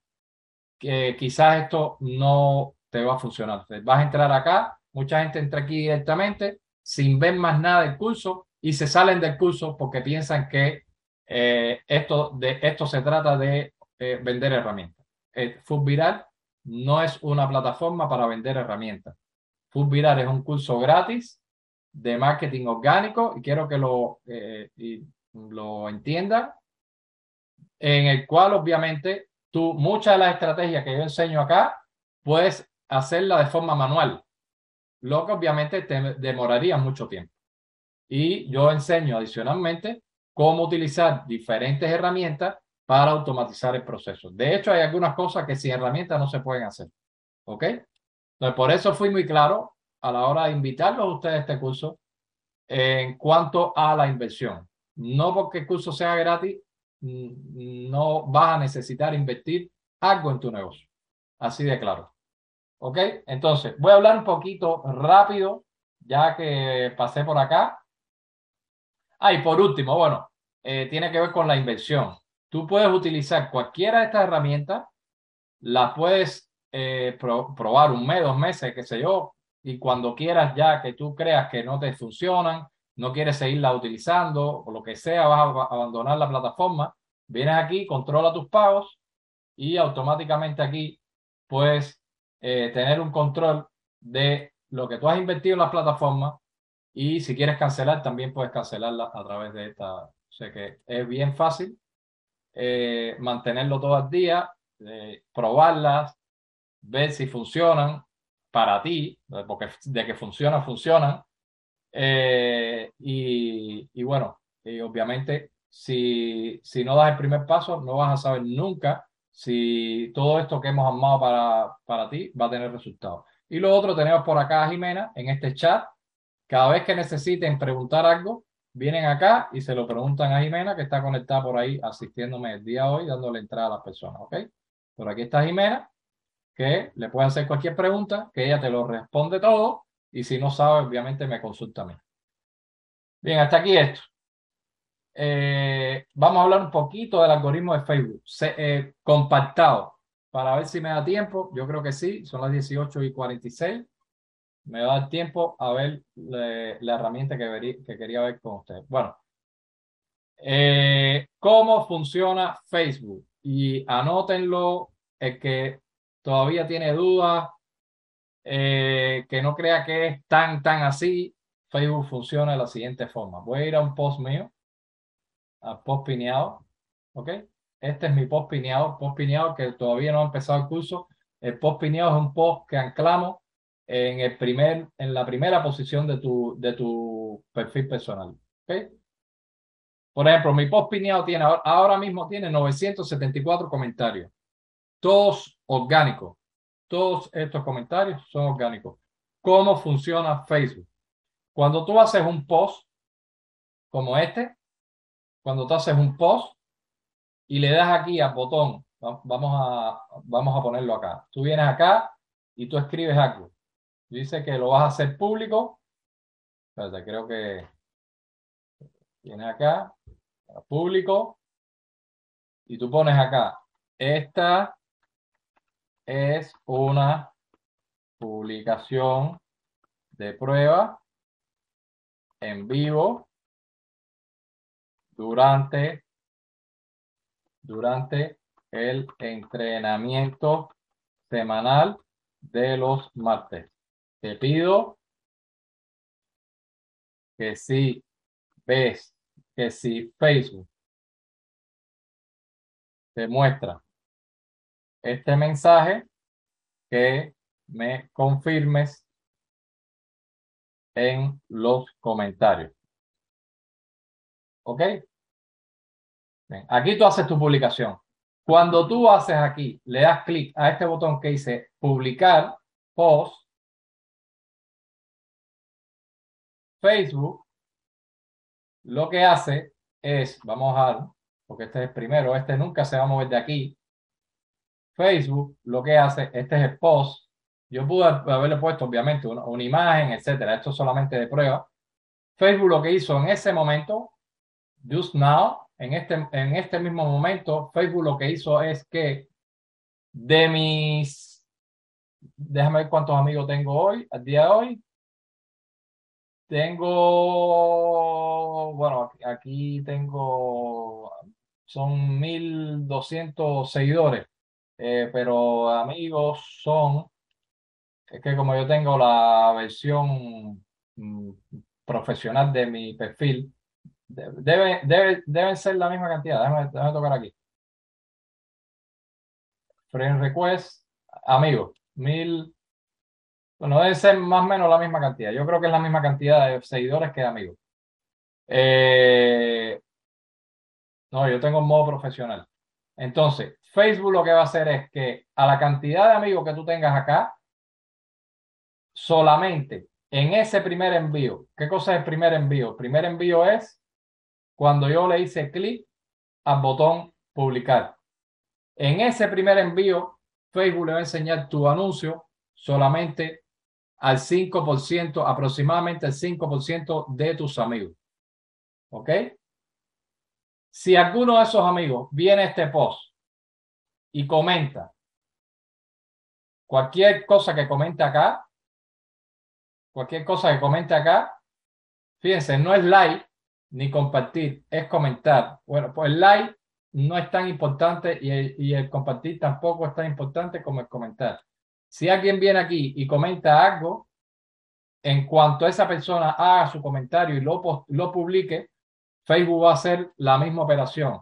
que 0.78 1.16
quizás 1.18 1.64
esto 1.64 1.96
no 2.00 2.76
te 2.88 3.02
va 3.04 3.16
a 3.16 3.18
funcionar. 3.18 3.66
Vas 3.82 3.98
a 3.98 4.02
entrar 4.02 4.30
acá, 4.30 4.78
mucha 4.92 5.20
gente 5.20 5.40
entra 5.40 5.62
aquí 5.62 5.78
directamente 5.78 6.60
sin 6.80 7.18
ver 7.18 7.34
más 7.34 7.58
nada 7.60 7.82
del 7.82 7.96
curso 7.96 8.46
y 8.60 8.72
se 8.72 8.86
salen 8.86 9.20
del 9.20 9.36
curso 9.36 9.76
porque 9.76 10.00
piensan 10.00 10.48
que 10.48 10.84
eh, 11.26 11.80
esto, 11.88 12.30
de, 12.38 12.60
esto 12.62 12.86
se 12.86 13.02
trata 13.02 13.36
de 13.36 13.74
eh, 14.04 14.18
vender 14.20 14.52
herramientas. 14.52 15.06
Eh, 15.32 15.60
Food 15.62 15.84
Viral 15.84 16.26
no 16.64 17.00
es 17.00 17.22
una 17.22 17.48
plataforma 17.48 18.08
para 18.08 18.26
vender 18.26 18.56
herramientas. 18.56 19.16
Food 19.68 19.90
Viral 19.90 20.18
es 20.18 20.26
un 20.26 20.42
curso 20.42 20.80
gratis 20.80 21.40
de 21.92 22.18
marketing 22.18 22.66
orgánico 22.66 23.34
y 23.36 23.42
quiero 23.42 23.68
que 23.68 23.78
lo, 23.78 24.18
eh, 24.26 24.70
lo 25.34 25.88
entiendan, 25.88 26.50
en 27.78 28.06
el 28.06 28.26
cual 28.26 28.54
obviamente 28.54 29.28
tú 29.52 29.72
muchas 29.74 30.14
de 30.14 30.18
las 30.18 30.34
estrategias 30.34 30.82
que 30.82 30.96
yo 30.96 31.02
enseño 31.04 31.40
acá 31.40 31.80
puedes 32.24 32.68
hacerla 32.88 33.38
de 33.38 33.46
forma 33.46 33.76
manual, 33.76 34.24
lo 35.02 35.26
que 35.26 35.32
obviamente 35.32 35.82
te 35.82 36.14
demoraría 36.14 36.76
mucho 36.76 37.06
tiempo. 37.06 37.32
Y 38.08 38.50
yo 38.50 38.72
enseño 38.72 39.18
adicionalmente 39.18 40.02
cómo 40.34 40.64
utilizar 40.64 41.24
diferentes 41.24 41.88
herramientas 41.88 42.56
para 42.92 43.12
automatizar 43.12 43.74
el 43.74 43.84
proceso. 43.84 44.28
De 44.30 44.54
hecho, 44.54 44.70
hay 44.70 44.82
algunas 44.82 45.14
cosas 45.14 45.46
que 45.46 45.56
sin 45.56 45.70
herramientas 45.70 46.18
no 46.18 46.28
se 46.28 46.40
pueden 46.40 46.64
hacer. 46.64 46.88
¿Ok? 47.46 47.62
Entonces, 47.62 48.54
por 48.54 48.70
eso 48.70 48.92
fui 48.92 49.08
muy 49.08 49.26
claro 49.26 49.76
a 50.02 50.12
la 50.12 50.26
hora 50.26 50.44
de 50.44 50.52
invitarlos 50.52 51.06
a 51.06 51.14
ustedes 51.14 51.36
a 51.36 51.38
este 51.38 51.58
curso 51.58 51.98
en 52.68 53.16
cuanto 53.16 53.72
a 53.74 53.96
la 53.96 54.08
inversión. 54.08 54.68
No 54.96 55.32
porque 55.32 55.60
el 55.60 55.66
curso 55.66 55.90
sea 55.90 56.16
gratis, 56.16 56.60
mm, 57.00 57.90
no 57.90 58.26
vas 58.26 58.56
a 58.56 58.58
necesitar 58.58 59.14
invertir 59.14 59.70
algo 60.02 60.30
en 60.30 60.40
tu 60.40 60.52
negocio. 60.52 60.86
Así 61.38 61.64
de 61.64 61.80
claro. 61.80 62.12
¿Ok? 62.78 62.98
Entonces, 63.26 63.74
voy 63.78 63.92
a 63.92 63.94
hablar 63.94 64.18
un 64.18 64.24
poquito 64.24 64.82
rápido, 64.84 65.64
ya 65.98 66.36
que 66.36 66.92
pasé 66.94 67.24
por 67.24 67.38
acá. 67.38 67.82
Ah, 69.18 69.32
y 69.32 69.42
por 69.42 69.58
último, 69.58 69.96
bueno, 69.96 70.28
eh, 70.62 70.88
tiene 70.90 71.10
que 71.10 71.20
ver 71.20 71.32
con 71.32 71.48
la 71.48 71.56
inversión. 71.56 72.18
Tú 72.52 72.66
puedes 72.66 72.92
utilizar 72.92 73.50
cualquiera 73.50 74.00
de 74.00 74.04
estas 74.04 74.24
herramientas, 74.24 74.84
las 75.60 75.94
puedes 75.94 76.52
eh, 76.70 77.16
probar 77.18 77.92
un 77.92 78.06
mes, 78.06 78.22
dos 78.22 78.36
meses, 78.36 78.74
qué 78.74 78.82
sé 78.82 79.00
yo, 79.00 79.32
y 79.62 79.78
cuando 79.78 80.14
quieras 80.14 80.54
ya 80.54 80.82
que 80.82 80.92
tú 80.92 81.14
creas 81.14 81.48
que 81.50 81.64
no 81.64 81.78
te 81.78 81.94
funcionan, 81.94 82.66
no 82.96 83.10
quieres 83.10 83.38
seguirla 83.38 83.74
utilizando 83.74 84.64
o 84.66 84.70
lo 84.70 84.82
que 84.82 84.96
sea, 84.96 85.28
vas 85.28 85.38
a 85.70 85.74
abandonar 85.74 86.18
la 86.18 86.28
plataforma, 86.28 86.94
vienes 87.26 87.54
aquí, 87.54 87.86
controla 87.86 88.34
tus 88.34 88.50
pagos 88.50 88.98
y 89.56 89.78
automáticamente 89.78 90.60
aquí 90.60 91.00
puedes 91.46 92.02
eh, 92.42 92.70
tener 92.74 93.00
un 93.00 93.10
control 93.10 93.66
de 93.98 94.52
lo 94.68 94.86
que 94.86 94.98
tú 94.98 95.08
has 95.08 95.16
invertido 95.16 95.54
en 95.54 95.60
la 95.60 95.70
plataforma 95.70 96.38
y 96.92 97.20
si 97.20 97.34
quieres 97.34 97.56
cancelar 97.56 98.02
también 98.02 98.34
puedes 98.34 98.52
cancelarla 98.52 99.10
a 99.14 99.24
través 99.24 99.54
de 99.54 99.68
esta. 99.68 100.04
O 100.04 100.34
sea 100.34 100.52
que 100.52 100.80
es 100.86 101.08
bien 101.08 101.34
fácil 101.34 101.78
eh, 102.54 103.16
mantenerlo 103.18 103.80
todo 103.80 103.98
el 103.98 104.10
día, 104.10 104.50
eh, 104.80 105.22
probarlas, 105.32 106.16
ver 106.82 107.12
si 107.12 107.26
funcionan 107.26 108.02
para 108.50 108.82
ti, 108.82 109.18
porque 109.46 109.68
de 109.84 110.06
que 110.06 110.14
funciona, 110.14 110.62
funcionan. 110.62 111.22
Eh, 111.92 112.90
y, 112.98 113.88
y, 113.92 114.02
bueno, 114.02 114.40
y 114.64 114.80
obviamente, 114.80 115.52
si, 115.68 116.60
si 116.62 116.84
no 116.84 116.96
das 116.96 117.12
el 117.12 117.16
primer 117.16 117.46
paso, 117.46 117.80
no 117.80 117.96
vas 117.96 118.14
a 118.14 118.22
saber 118.22 118.42
nunca 118.44 119.06
si 119.30 120.12
todo 120.14 120.38
esto 120.38 120.60
que 120.60 120.68
hemos 120.68 120.86
armado 120.86 121.20
para, 121.20 121.76
para 121.86 122.10
ti 122.10 122.30
va 122.38 122.46
a 122.46 122.50
tener 122.50 122.70
resultados. 122.70 123.24
Y 123.48 123.58
lo 123.58 123.74
otro, 123.74 123.94
tenemos 123.94 124.22
por 124.22 124.38
acá 124.38 124.64
a 124.64 124.70
Jimena 124.70 125.12
en 125.14 125.30
este 125.30 125.54
chat. 125.54 125.84
Cada 126.46 126.68
vez 126.72 126.84
que 126.84 126.94
necesiten 126.94 127.58
preguntar 127.58 128.04
algo, 128.04 128.44
vienen 128.72 129.04
acá 129.06 129.48
y 129.52 129.60
se 129.60 129.74
lo 129.74 129.86
preguntan 129.86 130.32
a 130.32 130.40
Jimena, 130.42 130.76
que 130.76 130.82
está 130.82 131.02
conectada 131.02 131.42
por 131.42 131.58
ahí 131.58 131.80
asistiéndome 131.82 132.54
el 132.54 132.64
día 132.64 132.84
de 132.84 132.88
hoy, 132.88 133.06
dándole 133.06 133.38
entrada 133.40 133.66
a 133.68 133.70
las 133.70 133.80
personas. 133.82 134.20
¿Ok? 134.20 134.36
Por 134.96 135.08
aquí 135.08 135.22
está 135.22 135.44
Jimena 135.44 135.88
que 136.54 136.92
le 136.94 137.08
puede 137.08 137.28
hacer 137.28 137.46
cualquier 137.46 137.74
pregunta, 137.74 138.30
que 138.32 138.44
ella 138.44 138.60
te 138.60 138.70
lo 138.70 138.86
responde 138.86 139.40
todo 139.40 139.86
y 140.10 140.24
si 140.24 140.38
no 140.38 140.50
sabe, 140.50 140.86
obviamente 140.86 141.26
me 141.26 141.40
consulta 141.40 141.82
a 141.82 141.86
mí. 141.86 141.94
Bien, 143.20 143.38
hasta 143.38 143.58
aquí 143.58 143.76
esto. 143.76 144.00
Eh, 145.14 146.06
vamos 146.14 146.38
a 146.38 146.42
hablar 146.44 146.60
un 146.62 146.70
poquito 146.70 147.22
del 147.22 147.30
algoritmo 147.30 147.74
de 147.74 147.84
Facebook. 147.84 148.22
Eh, 148.40 148.94
compactado, 149.02 149.94
para 150.30 150.56
ver 150.56 150.66
si 150.66 150.80
me 150.80 150.90
da 150.90 151.04
tiempo. 151.04 151.50
Yo 151.54 151.66
creo 151.66 151.82
que 151.82 151.92
sí, 151.92 152.26
son 152.26 152.40
las 152.40 152.52
18 152.52 153.02
y 153.02 153.12
46. 153.12 153.84
Me 154.64 154.82
va 154.82 154.96
a 154.96 155.00
dar 155.00 155.08
tiempo 155.08 155.56
a 155.58 155.72
ver 155.72 156.02
la 156.14 156.94
herramienta 156.94 157.36
que, 157.36 157.82
que, 157.86 157.96
quería 157.96 158.22
ver 158.22 158.40
con 158.40 158.56
ustedes. 158.60 158.86
Bueno, 158.88 159.16
eh, 160.38 161.26
¿cómo 161.38 161.86
funciona 161.86 162.58
Facebook? 162.66 163.26
Y 163.42 163.84
anótenlo, 163.88 164.90
el 165.18 165.38
que 165.40 165.80
todavía 166.22 166.66
tiene 166.66 166.92
dudas, 166.92 167.48
eh, 168.44 169.26
que 169.28 169.42
no 169.42 169.54
crea 169.54 169.84
que 169.84 170.06
es 170.08 170.26
tan, 170.26 170.62
tan 170.62 170.82
así, 170.82 171.34
Facebook 171.68 172.08
funciona 172.08 172.52
de 172.52 172.58
la 172.58 172.66
siguiente 172.66 173.08
forma. 173.08 173.40
Voy 173.40 173.60
a 173.60 173.66
ir 173.66 173.76
a 173.76 173.80
un 173.80 173.94
post 173.94 174.20
mío, 174.20 174.52
a 175.60 175.82
post 175.82 176.06
pineado, 176.06 176.64
¿ok? 177.14 177.30
Este 177.80 178.06
es 178.06 178.14
mi 178.14 178.26
post 178.26 178.48
pineado, 178.50 178.98
post 178.98 179.16
pineado 179.16 179.54
que 179.54 179.72
todavía 179.72 180.12
no 180.12 180.20
ha 180.20 180.24
empezado 180.24 180.60
el 180.60 180.68
curso. 180.68 181.08
El 181.40 181.58
post 181.58 181.80
pineado 181.80 182.16
es 182.16 182.22
un 182.22 182.34
post 182.34 182.68
que 182.68 182.76
anclamos 182.76 183.41
en, 183.86 184.20
el 184.20 184.38
primer, 184.38 184.88
en 184.98 185.14
la 185.14 185.26
primera 185.26 185.62
posición 185.62 186.06
de 186.06 186.18
tu, 186.18 186.56
de 186.58 186.72
tu 186.72 187.44
perfil 187.52 187.88
personal, 187.88 188.28
¿ok? 188.66 188.74
Por 190.12 190.28
ejemplo, 190.28 190.52
mi 190.52 190.66
post 190.66 190.90
pineado 190.90 191.24
tiene, 191.24 191.44
ahora 191.64 191.96
mismo 191.98 192.28
tiene 192.28 192.50
974 192.50 193.68
comentarios 193.68 194.30
todos 195.02 195.58
orgánicos. 195.66 196.38
Todos 196.88 197.28
estos 197.32 197.64
comentarios 197.64 198.22
son 198.30 198.46
orgánicos. 198.46 198.98
¿Cómo 199.40 199.76
funciona 199.76 200.44
Facebook? 200.44 200.86
Cuando 201.52 201.84
tú 201.84 201.98
haces 201.98 202.22
un 202.24 202.46
post 202.46 202.86
como 203.90 204.16
este, 204.16 204.56
cuando 205.42 205.66
tú 205.66 205.74
haces 205.74 205.94
un 205.94 206.16
post 206.16 206.54
y 207.48 207.58
le 207.58 207.72
das 207.72 208.00
aquí 208.00 208.20
al 208.20 208.32
botón, 208.32 208.84
vamos 209.00 209.52
a, 209.60 210.00
vamos 210.22 210.56
a 210.56 210.62
ponerlo 210.62 210.94
acá. 210.94 211.26
Tú 211.32 211.42
vienes 211.42 211.66
acá 211.66 212.14
y 212.54 212.68
tú 212.68 212.78
escribes 212.78 213.16
algo. 213.18 213.50
Dice 214.12 214.44
que 214.44 214.58
lo 214.58 214.68
vas 214.68 214.82
a 214.82 214.86
hacer 214.88 215.16
público. 215.16 215.80
Espérate, 216.68 217.02
creo 217.02 217.26
que 217.26 217.66
vienes 219.22 219.46
acá, 219.46 219.94
público, 220.68 221.38
y 222.66 222.76
tú 222.76 222.90
pones 222.90 223.18
acá, 223.18 223.58
esta 223.96 224.76
es 226.04 226.52
una 226.66 227.32
publicación 228.18 229.38
de 230.10 230.34
prueba 230.34 231.00
en 232.40 232.68
vivo 232.68 233.26
durante, 235.12 236.04
durante 237.62 238.36
el 238.72 239.08
entrenamiento 239.18 240.68
semanal 241.30 241.98
de 242.42 242.76
los 242.76 243.10
martes. 243.14 243.71
Te 244.22 244.36
pido 244.36 244.98
que 247.36 247.56
si 247.56 248.04
ves 248.64 249.12
que 249.56 249.70
si 249.70 250.12
Facebook 250.16 250.68
te 253.14 253.26
muestra 253.26 253.82
este 255.02 255.36
mensaje, 255.36 256.06
que 256.88 257.34
me 257.66 258.10
confirmes 258.12 259.04
en 260.94 261.40
los 261.48 261.90
comentarios. 262.00 262.72
¿Ok? 264.64 264.82
aquí 266.68 266.98
tú 266.98 267.04
haces 267.04 267.26
tu 267.26 267.38
publicación. 267.38 267.98
Cuando 268.44 268.86
tú 268.86 269.08
haces 269.08 269.36
aquí, 269.36 269.80
le 269.84 270.02
das 270.02 270.22
clic 270.24 270.52
a 270.56 270.70
este 270.70 270.84
botón 270.84 271.20
que 271.20 271.28
dice 271.28 271.70
publicar 271.78 272.56
post, 272.94 273.41
Facebook 276.82 277.46
lo 278.84 279.08
que 279.08 279.22
hace 279.24 279.72
es, 280.02 280.40
vamos 280.42 280.74
a 280.76 281.08
porque 281.46 281.64
este 281.64 281.82
es 281.82 281.88
el 281.88 281.94
primero, 281.94 282.34
este 282.34 282.56
nunca 282.56 282.84
se 282.84 282.96
va 282.96 283.04
a 283.04 283.06
mover 283.06 283.28
de 283.28 283.36
aquí. 283.36 283.78
Facebook 284.94 285.56
lo 285.64 285.82
que 285.82 285.96
hace, 285.96 286.30
este 286.32 286.56
es 286.56 286.62
el 286.62 286.78
post. 286.78 287.28
Yo 287.70 287.86
pude 287.86 288.04
haberle 288.04 288.56
puesto, 288.56 288.86
obviamente, 288.86 289.28
una, 289.28 289.44
una 289.44 289.62
imagen, 289.62 290.12
etcétera. 290.12 290.54
Esto 290.56 290.72
solamente 290.72 291.18
de 291.18 291.26
prueba. 291.26 291.66
Facebook 292.36 292.68
lo 292.68 292.82
que 292.82 292.92
hizo 292.92 293.18
en 293.18 293.28
ese 293.28 293.52
momento, 293.52 294.10
just 294.90 295.14
now, 295.14 295.58
en 295.78 295.92
este, 295.92 296.14
en 296.32 296.56
este 296.56 296.78
mismo 296.78 297.04
momento, 297.04 297.70
Facebook 297.72 298.04
lo 298.04 298.18
que 298.18 298.30
hizo 298.30 298.60
es 298.62 298.84
que 298.86 299.28
de 300.12 300.48
mis, 300.48 301.44
déjame 302.36 302.80
ver 302.80 302.88
cuántos 302.88 303.16
amigos 303.16 303.46
tengo 303.46 303.72
hoy, 303.72 304.06
al 304.10 304.24
día 304.24 304.44
de 304.44 304.48
hoy. 304.48 304.82
Tengo, 306.52 307.94
bueno, 308.74 309.10
aquí 309.24 309.82
tengo, 309.84 311.10
son 311.64 312.20
1200 312.20 313.72
seguidores, 313.72 314.26
eh, 314.76 315.08
pero 315.10 315.70
amigos 315.70 316.44
son, 316.62 317.06
es 318.10 318.20
que 318.20 318.36
como 318.36 318.54
yo 318.54 318.66
tengo 318.66 318.98
la 318.98 319.54
versión 319.56 320.62
mm, 320.96 321.30
profesional 321.86 322.52
de 322.52 322.66
mi 322.66 322.92
perfil, 322.98 323.50
Debe, 324.08 324.82
debe, 324.84 325.22
deben 325.24 325.56
ser 325.56 325.76
la 325.76 325.88
misma 325.88 326.06
cantidad. 326.10 326.42
Déjame, 326.42 326.92
tocar 326.92 327.14
aquí. 327.14 327.34
Friend 329.90 330.20
request, 330.20 330.84
amigos, 331.26 331.70
mil. 331.94 332.54
Bueno, 333.62 333.80
debe 333.80 333.94
ser 333.94 334.18
más 334.18 334.42
o 334.44 334.48
menos 334.48 334.68
la 334.68 334.76
misma 334.76 334.98
cantidad. 334.98 335.30
Yo 335.30 335.46
creo 335.46 335.60
que 335.60 335.66
es 335.66 335.72
la 335.72 335.78
misma 335.78 336.02
cantidad 336.02 336.48
de 336.48 336.60
seguidores 336.62 337.12
que 337.12 337.20
de 337.20 337.26
amigos. 337.28 337.56
Eh, 338.48 339.80
no, 341.12 341.30
yo 341.30 341.38
tengo 341.38 341.60
modo 341.60 341.86
profesional. 341.86 342.44
Entonces, 342.96 343.56
Facebook 343.72 344.10
lo 344.14 344.24
que 344.24 344.32
va 344.32 344.40
a 344.40 344.44
hacer 344.44 344.66
es 344.66 344.90
que 344.90 345.26
a 345.36 345.46
la 345.46 345.60
cantidad 345.60 346.08
de 346.08 346.16
amigos 346.16 346.44
que 346.44 346.54
tú 346.54 346.64
tengas 346.64 346.92
acá, 347.00 347.36
solamente 348.92 349.86
en 350.10 350.32
ese 350.34 350.60
primer 350.60 350.94
envío, 350.94 351.46
¿qué 351.56 351.68
cosa 351.68 351.92
es 351.92 351.98
el 352.00 352.04
primer 352.04 352.32
envío? 352.32 352.70
El 352.70 352.76
primer 352.76 353.04
envío 353.04 353.44
es 353.44 353.80
cuando 354.56 354.88
yo 354.88 355.06
le 355.06 355.20
hice 355.20 355.52
clic 355.52 355.86
al 356.46 356.60
botón 356.60 357.14
publicar. 357.32 357.96
En 358.74 359.02
ese 359.02 359.28
primer 359.28 359.58
envío, 359.58 360.18
Facebook 360.52 360.86
le 360.86 360.92
va 360.94 360.98
a 360.98 361.02
enseñar 361.02 361.48
tu 361.48 361.68
anuncio 361.68 362.26
solamente 362.54 363.41
al 364.02 364.18
5%, 364.18 365.24
aproximadamente 365.24 366.06
el 366.06 366.12
5% 366.12 367.06
de 367.14 367.34
tus 367.36 367.56
amigos. 367.58 367.94
¿Ok? 368.90 369.10
Si 370.72 370.96
alguno 370.96 371.36
de 371.36 371.44
esos 371.44 371.64
amigos 371.64 372.08
viene 372.10 372.42
a 372.42 372.46
este 372.46 372.66
post 372.66 373.00
y 374.12 374.26
comenta 374.26 374.92
cualquier 376.66 377.24
cosa 377.26 377.54
que 377.54 377.68
comente 377.68 378.02
acá, 378.02 378.44
cualquier 379.92 380.24
cosa 380.24 380.52
que 380.52 380.58
comente 380.58 380.94
acá, 380.94 381.38
fíjense, 382.20 382.58
no 382.58 382.74
es 382.74 382.82
like, 382.82 383.24
ni 383.70 383.88
compartir, 383.88 384.64
es 384.68 384.88
comentar. 384.88 385.60
Bueno, 385.64 385.92
pues 385.94 386.10
el 386.10 386.18
like 386.18 386.56
no 386.94 387.16
es 387.16 387.30
tan 387.30 387.46
importante 387.46 388.18
y 388.20 388.30
el, 388.30 388.54
y 388.58 388.74
el, 388.74 388.90
compartir 388.90 389.38
tampoco 389.38 389.86
es 389.86 389.94
tan 389.94 390.06
importante 390.06 390.60
como 390.60 390.80
el 390.80 390.88
comentar. 390.88 391.40
Si 391.92 392.08
alguien 392.08 392.40
viene 392.40 392.58
aquí 392.58 392.94
y 392.96 393.06
comenta 393.06 393.66
algo, 393.66 394.08
en 395.02 395.26
cuanto 395.26 395.66
esa 395.66 395.86
persona 395.86 396.30
haga 396.30 396.68
su 396.68 396.80
comentario 396.80 397.36
y 397.36 397.42
lo, 397.42 397.84
lo 397.86 398.10
publique, 398.10 398.70
Facebook 399.24 399.64
va 399.64 399.72
a 399.72 399.74
hacer 399.74 400.10
la 400.16 400.38
misma 400.38 400.62
operación. 400.62 401.20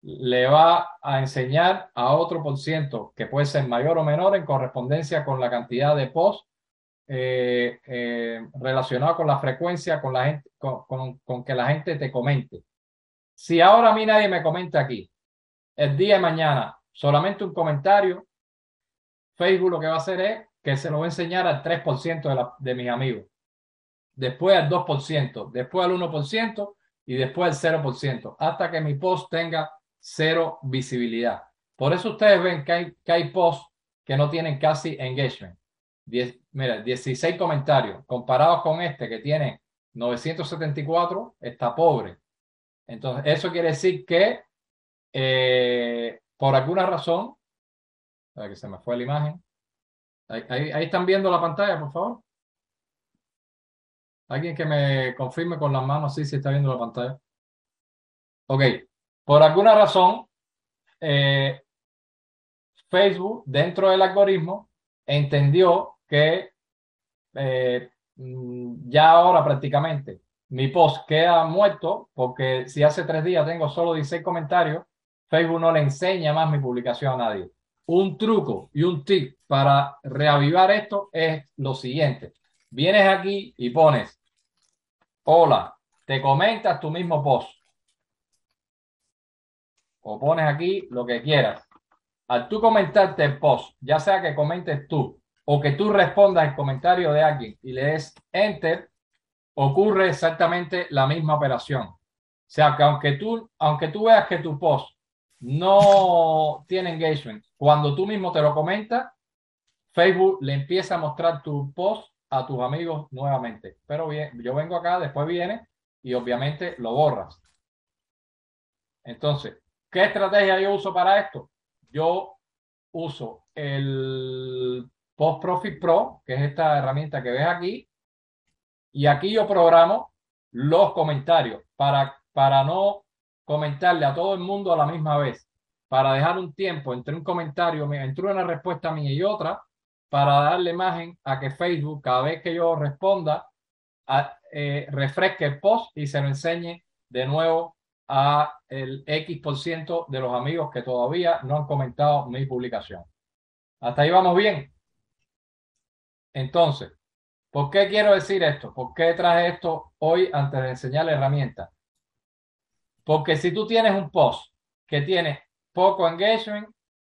Le 0.00 0.46
va 0.46 0.96
a 1.02 1.18
enseñar 1.18 1.90
a 1.94 2.14
otro 2.14 2.42
por 2.42 2.56
ciento, 2.56 3.12
que 3.14 3.26
puede 3.26 3.44
ser 3.44 3.68
mayor 3.68 3.98
o 3.98 4.04
menor 4.04 4.34
en 4.36 4.46
correspondencia 4.46 5.22
con 5.22 5.38
la 5.38 5.50
cantidad 5.50 5.94
de 5.94 6.06
posts 6.06 6.48
eh, 7.08 7.78
eh, 7.86 8.48
con 8.50 9.26
la 9.26 9.38
frecuencia, 9.38 10.00
con, 10.00 10.14
la 10.14 10.24
gente, 10.24 10.50
con, 10.56 11.18
con, 11.18 11.44
que 11.44 11.54
la 11.54 11.66
gente 11.66 11.96
te 11.96 12.10
comente. 12.10 12.64
Si 13.34 13.60
ahora 13.60 13.90
a 13.90 13.94
mí 13.94 14.06
nadie 14.06 14.28
me 14.28 14.42
comenta 14.42 14.80
aquí, 14.80 15.10
el 15.76 15.94
día 15.94 16.14
de 16.14 16.22
mañana, 16.22 16.74
solamente 16.90 17.44
un 17.44 17.52
comentario, 17.52 18.26
Facebook 19.36 19.70
lo 19.70 19.80
que 19.80 19.86
va 19.86 19.94
a 19.94 19.98
hacer 19.98 20.20
es 20.20 20.46
que 20.62 20.76
se 20.76 20.90
lo 20.90 20.98
va 20.98 21.04
a 21.04 21.08
enseñar 21.08 21.46
al 21.46 21.62
3% 21.62 22.22
de, 22.22 22.46
de 22.58 22.74
mis 22.74 22.88
amigos, 22.88 23.26
después 24.14 24.56
al 24.56 24.68
2%, 24.68 25.50
después 25.52 25.86
al 25.86 25.92
1% 25.92 26.74
y 27.06 27.14
después 27.14 27.64
al 27.64 27.82
0%, 27.82 28.36
hasta 28.38 28.70
que 28.70 28.80
mi 28.80 28.94
post 28.94 29.30
tenga 29.30 29.70
cero 29.98 30.58
visibilidad. 30.62 31.42
Por 31.76 31.92
eso 31.92 32.10
ustedes 32.10 32.42
ven 32.42 32.64
que 32.64 32.72
hay, 32.72 32.96
que 33.04 33.12
hay 33.12 33.30
posts 33.30 33.66
que 34.04 34.16
no 34.16 34.28
tienen 34.30 34.58
casi 34.58 34.96
engagement 34.98 35.56
mira, 36.06 36.80
16 36.82 37.36
comentarios 37.36 38.04
comparados 38.06 38.62
con 38.62 38.80
este 38.80 39.08
que 39.08 39.18
tiene 39.18 39.60
974, 39.94 41.36
está 41.40 41.74
pobre. 41.74 42.18
Entonces, 42.86 43.24
eso 43.26 43.50
quiere 43.50 43.68
decir 43.68 44.04
que 44.04 44.40
eh, 45.12 46.20
por 46.36 46.54
alguna 46.54 46.86
razón, 46.86 47.34
que 48.36 48.56
se 48.56 48.68
me 48.68 48.78
fue 48.78 48.96
la 48.96 49.02
imagen. 49.02 49.42
Ahí, 50.28 50.70
ahí, 50.72 50.84
están 50.84 51.06
viendo 51.06 51.30
la 51.30 51.40
pantalla, 51.40 51.78
por 51.80 51.92
favor. 51.92 52.20
Alguien 54.28 54.54
que 54.54 54.64
me 54.64 55.14
confirme 55.14 55.58
con 55.58 55.72
las 55.72 55.84
manos 55.84 56.14
si 56.14 56.24
sí, 56.24 56.36
está 56.36 56.50
viendo 56.50 56.72
la 56.72 56.78
pantalla. 56.78 57.18
Ok, 58.48 58.62
por 59.24 59.42
alguna 59.42 59.74
razón, 59.74 60.26
eh, 61.00 61.62
Facebook, 62.88 63.44
dentro 63.46 63.90
del 63.90 64.02
algoritmo, 64.02 64.70
entendió 65.04 65.98
que 66.06 66.50
eh, 67.34 67.90
mm, 68.16 68.88
ya 68.88 69.10
ahora 69.10 69.44
prácticamente 69.44 70.20
mi 70.48 70.68
post 70.68 71.06
queda 71.08 71.44
muerto 71.44 72.10
porque 72.14 72.68
si 72.68 72.82
hace 72.82 73.04
tres 73.04 73.24
días 73.24 73.44
tengo 73.46 73.68
solo 73.68 73.94
16 73.94 74.22
comentarios, 74.22 74.84
Facebook 75.28 75.60
no 75.60 75.72
le 75.72 75.80
enseña 75.80 76.32
más 76.32 76.50
mi 76.50 76.58
publicación 76.58 77.14
a 77.14 77.16
nadie. 77.16 77.50
Un 77.86 78.18
truco 78.18 78.70
y 78.72 78.82
un 78.82 79.04
tip 79.04 79.38
para 79.46 79.96
reavivar 80.02 80.70
esto 80.72 81.08
es 81.12 81.44
lo 81.56 81.74
siguiente. 81.74 82.34
Vienes 82.70 83.06
aquí 83.08 83.54
y 83.56 83.70
pones, 83.70 84.20
hola, 85.24 85.74
te 86.04 86.20
comentas 86.20 86.80
tu 86.80 86.90
mismo 86.90 87.22
post. 87.22 87.50
O 90.02 90.18
pones 90.18 90.46
aquí 90.46 90.86
lo 90.90 91.06
que 91.06 91.22
quieras. 91.22 91.66
Al 92.28 92.48
tú 92.48 92.60
comentarte 92.60 93.24
el 93.24 93.38
post, 93.38 93.76
ya 93.80 94.00
sea 94.00 94.20
que 94.20 94.34
comentes 94.34 94.88
tú 94.88 95.20
o 95.44 95.60
que 95.60 95.72
tú 95.72 95.92
respondas 95.92 96.48
el 96.48 96.56
comentario 96.56 97.12
de 97.12 97.22
alguien 97.22 97.58
y 97.62 97.72
le 97.72 97.84
des 97.84 98.12
enter, 98.32 98.90
ocurre 99.54 100.08
exactamente 100.08 100.88
la 100.90 101.06
misma 101.06 101.36
operación. 101.36 101.86
O 101.86 101.98
sea 102.46 102.76
que 102.76 102.82
aunque 102.82 103.12
tú, 103.12 103.48
aunque 103.58 103.88
tú 103.88 104.04
veas 104.04 104.26
que 104.26 104.38
tu 104.38 104.58
post 104.58 104.95
no 105.40 106.64
tiene 106.68 106.92
engagement, 106.92 107.44
cuando 107.56 107.94
tú 107.94 108.06
mismo 108.06 108.32
te 108.32 108.42
lo 108.42 108.54
comentas, 108.54 109.12
Facebook 109.92 110.38
le 110.42 110.54
empieza 110.54 110.96
a 110.96 110.98
mostrar 110.98 111.42
tu 111.42 111.72
post 111.72 112.12
a 112.30 112.46
tus 112.46 112.60
amigos 112.60 113.06
nuevamente. 113.12 113.78
Pero 113.86 114.08
bien, 114.08 114.38
yo 114.42 114.54
vengo 114.54 114.76
acá, 114.76 114.98
después 114.98 115.26
viene 115.26 115.68
y 116.02 116.14
obviamente 116.14 116.74
lo 116.78 116.92
borras. 116.92 117.40
Entonces, 119.04 119.56
¿qué 119.90 120.04
estrategia 120.04 120.60
yo 120.60 120.74
uso 120.74 120.92
para 120.92 121.20
esto? 121.20 121.50
Yo 121.90 122.36
uso 122.92 123.46
el 123.54 124.90
Post 125.14 125.40
Profit 125.40 125.80
Pro, 125.80 126.22
que 126.26 126.34
es 126.34 126.42
esta 126.42 126.78
herramienta 126.78 127.22
que 127.22 127.30
ves 127.30 127.46
aquí. 127.46 127.88
Y 128.92 129.06
aquí 129.06 129.32
yo 129.32 129.46
programo 129.48 130.12
los 130.50 130.92
comentarios 130.92 131.62
para, 131.74 132.16
para 132.32 132.64
no 132.64 133.05
comentarle 133.46 134.04
a 134.04 134.14
todo 134.14 134.34
el 134.34 134.40
mundo 134.40 134.72
a 134.72 134.76
la 134.76 134.86
misma 134.86 135.16
vez, 135.16 135.48
para 135.88 136.12
dejar 136.12 136.36
un 136.36 136.52
tiempo 136.52 136.92
entre 136.92 137.14
un 137.14 137.22
comentario, 137.22 137.90
entre 137.94 138.26
una 138.26 138.44
respuesta 138.44 138.90
mía 138.90 139.12
y 139.12 139.22
otra, 139.22 139.62
para 140.10 140.40
darle 140.40 140.72
imagen 140.72 141.16
a 141.24 141.38
que 141.38 141.50
Facebook, 141.50 142.02
cada 142.02 142.22
vez 142.22 142.42
que 142.42 142.52
yo 142.52 142.74
responda, 142.74 143.46
eh, 144.52 144.86
refresque 144.90 145.44
el 145.44 145.60
post 145.60 145.96
y 145.96 146.06
se 146.06 146.20
lo 146.20 146.28
enseñe 146.28 146.82
de 147.08 147.26
nuevo 147.26 147.76
a 148.08 148.52
el 148.68 149.04
X 149.06 149.40
por 149.40 149.56
ciento 149.56 150.06
de 150.08 150.20
los 150.20 150.34
amigos 150.34 150.70
que 150.72 150.82
todavía 150.82 151.40
no 151.44 151.56
han 151.56 151.66
comentado 151.66 152.26
mi 152.26 152.46
publicación. 152.46 153.04
Hasta 153.80 154.02
ahí 154.02 154.10
vamos 154.10 154.36
bien. 154.36 154.72
Entonces, 156.32 156.92
¿por 157.50 157.70
qué 157.70 157.88
quiero 157.88 158.12
decir 158.12 158.42
esto? 158.42 158.74
¿Por 158.74 158.92
qué 158.92 159.14
traje 159.14 159.48
esto 159.48 159.92
hoy 159.98 160.30
antes 160.32 160.62
de 160.62 160.70
enseñar 160.70 161.06
la 161.06 161.12
herramienta? 161.12 161.70
Porque 163.06 163.36
si 163.36 163.54
tú 163.54 163.68
tienes 163.68 163.94
un 163.94 164.10
post 164.10 164.52
que 164.84 165.02
tiene 165.02 165.44
poco 165.72 166.08
engagement, 166.08 166.68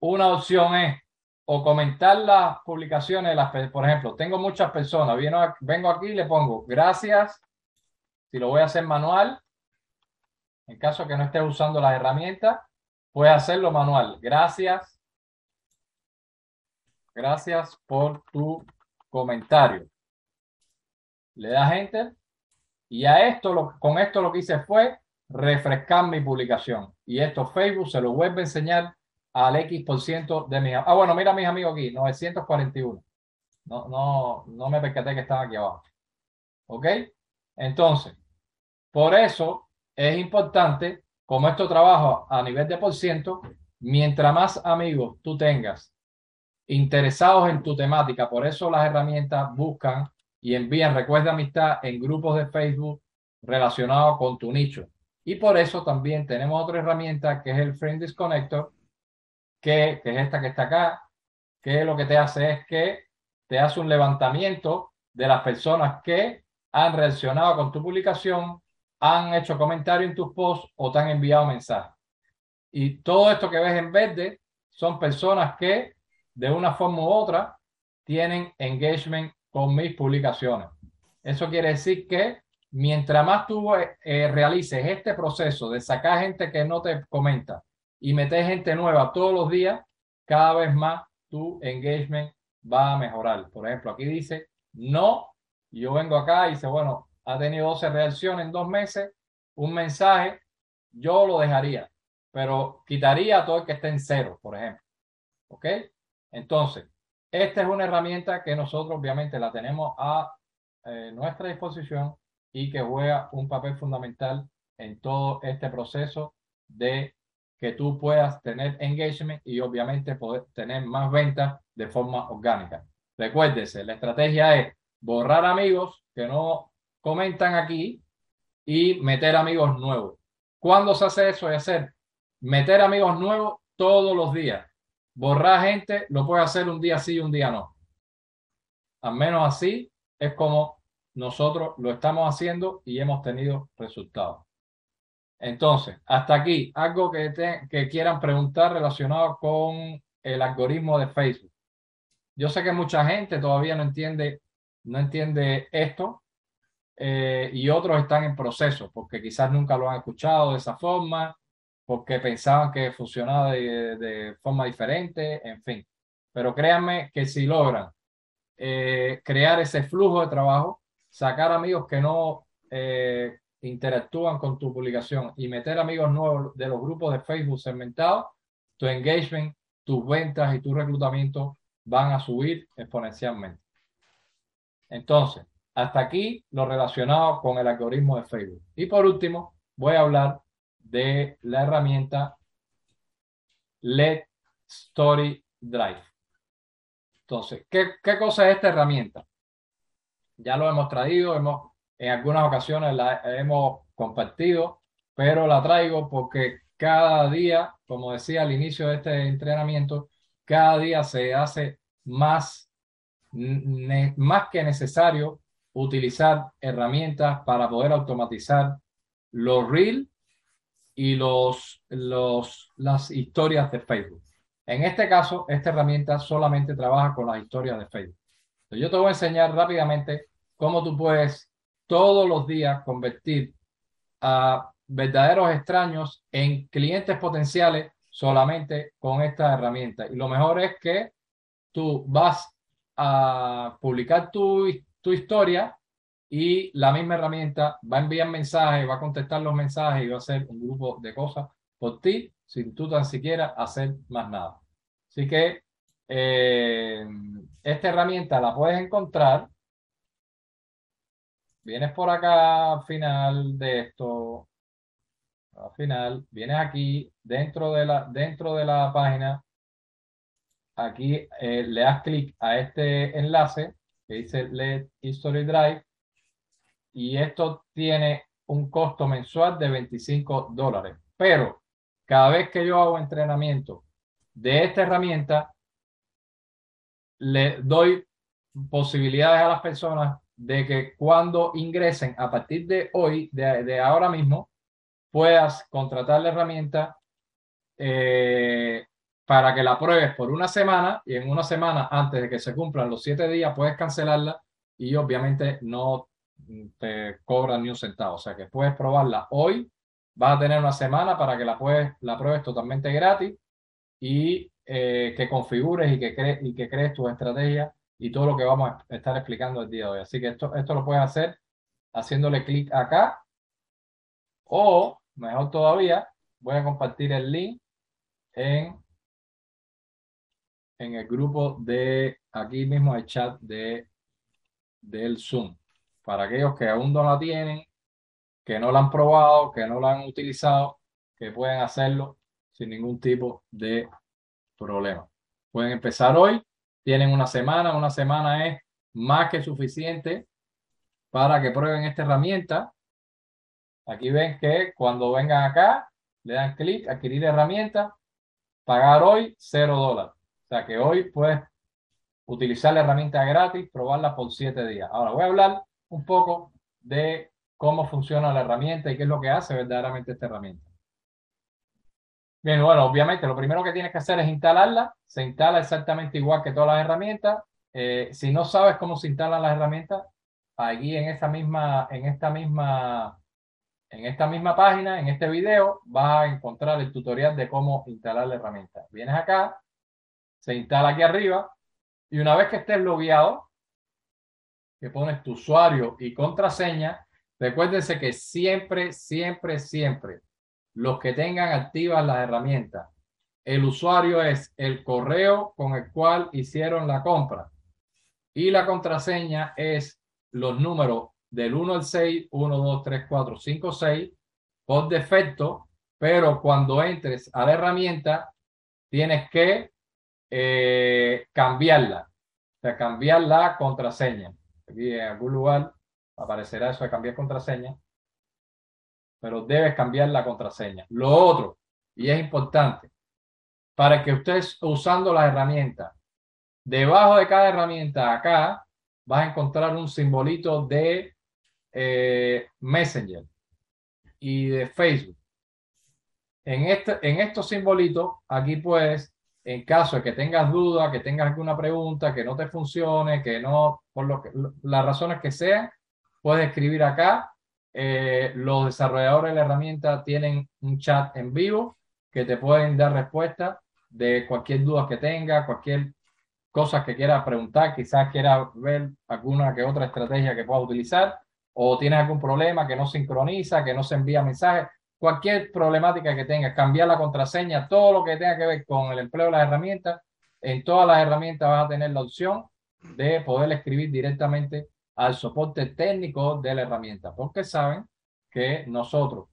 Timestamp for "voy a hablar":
189.76-190.42, 365.12-365.64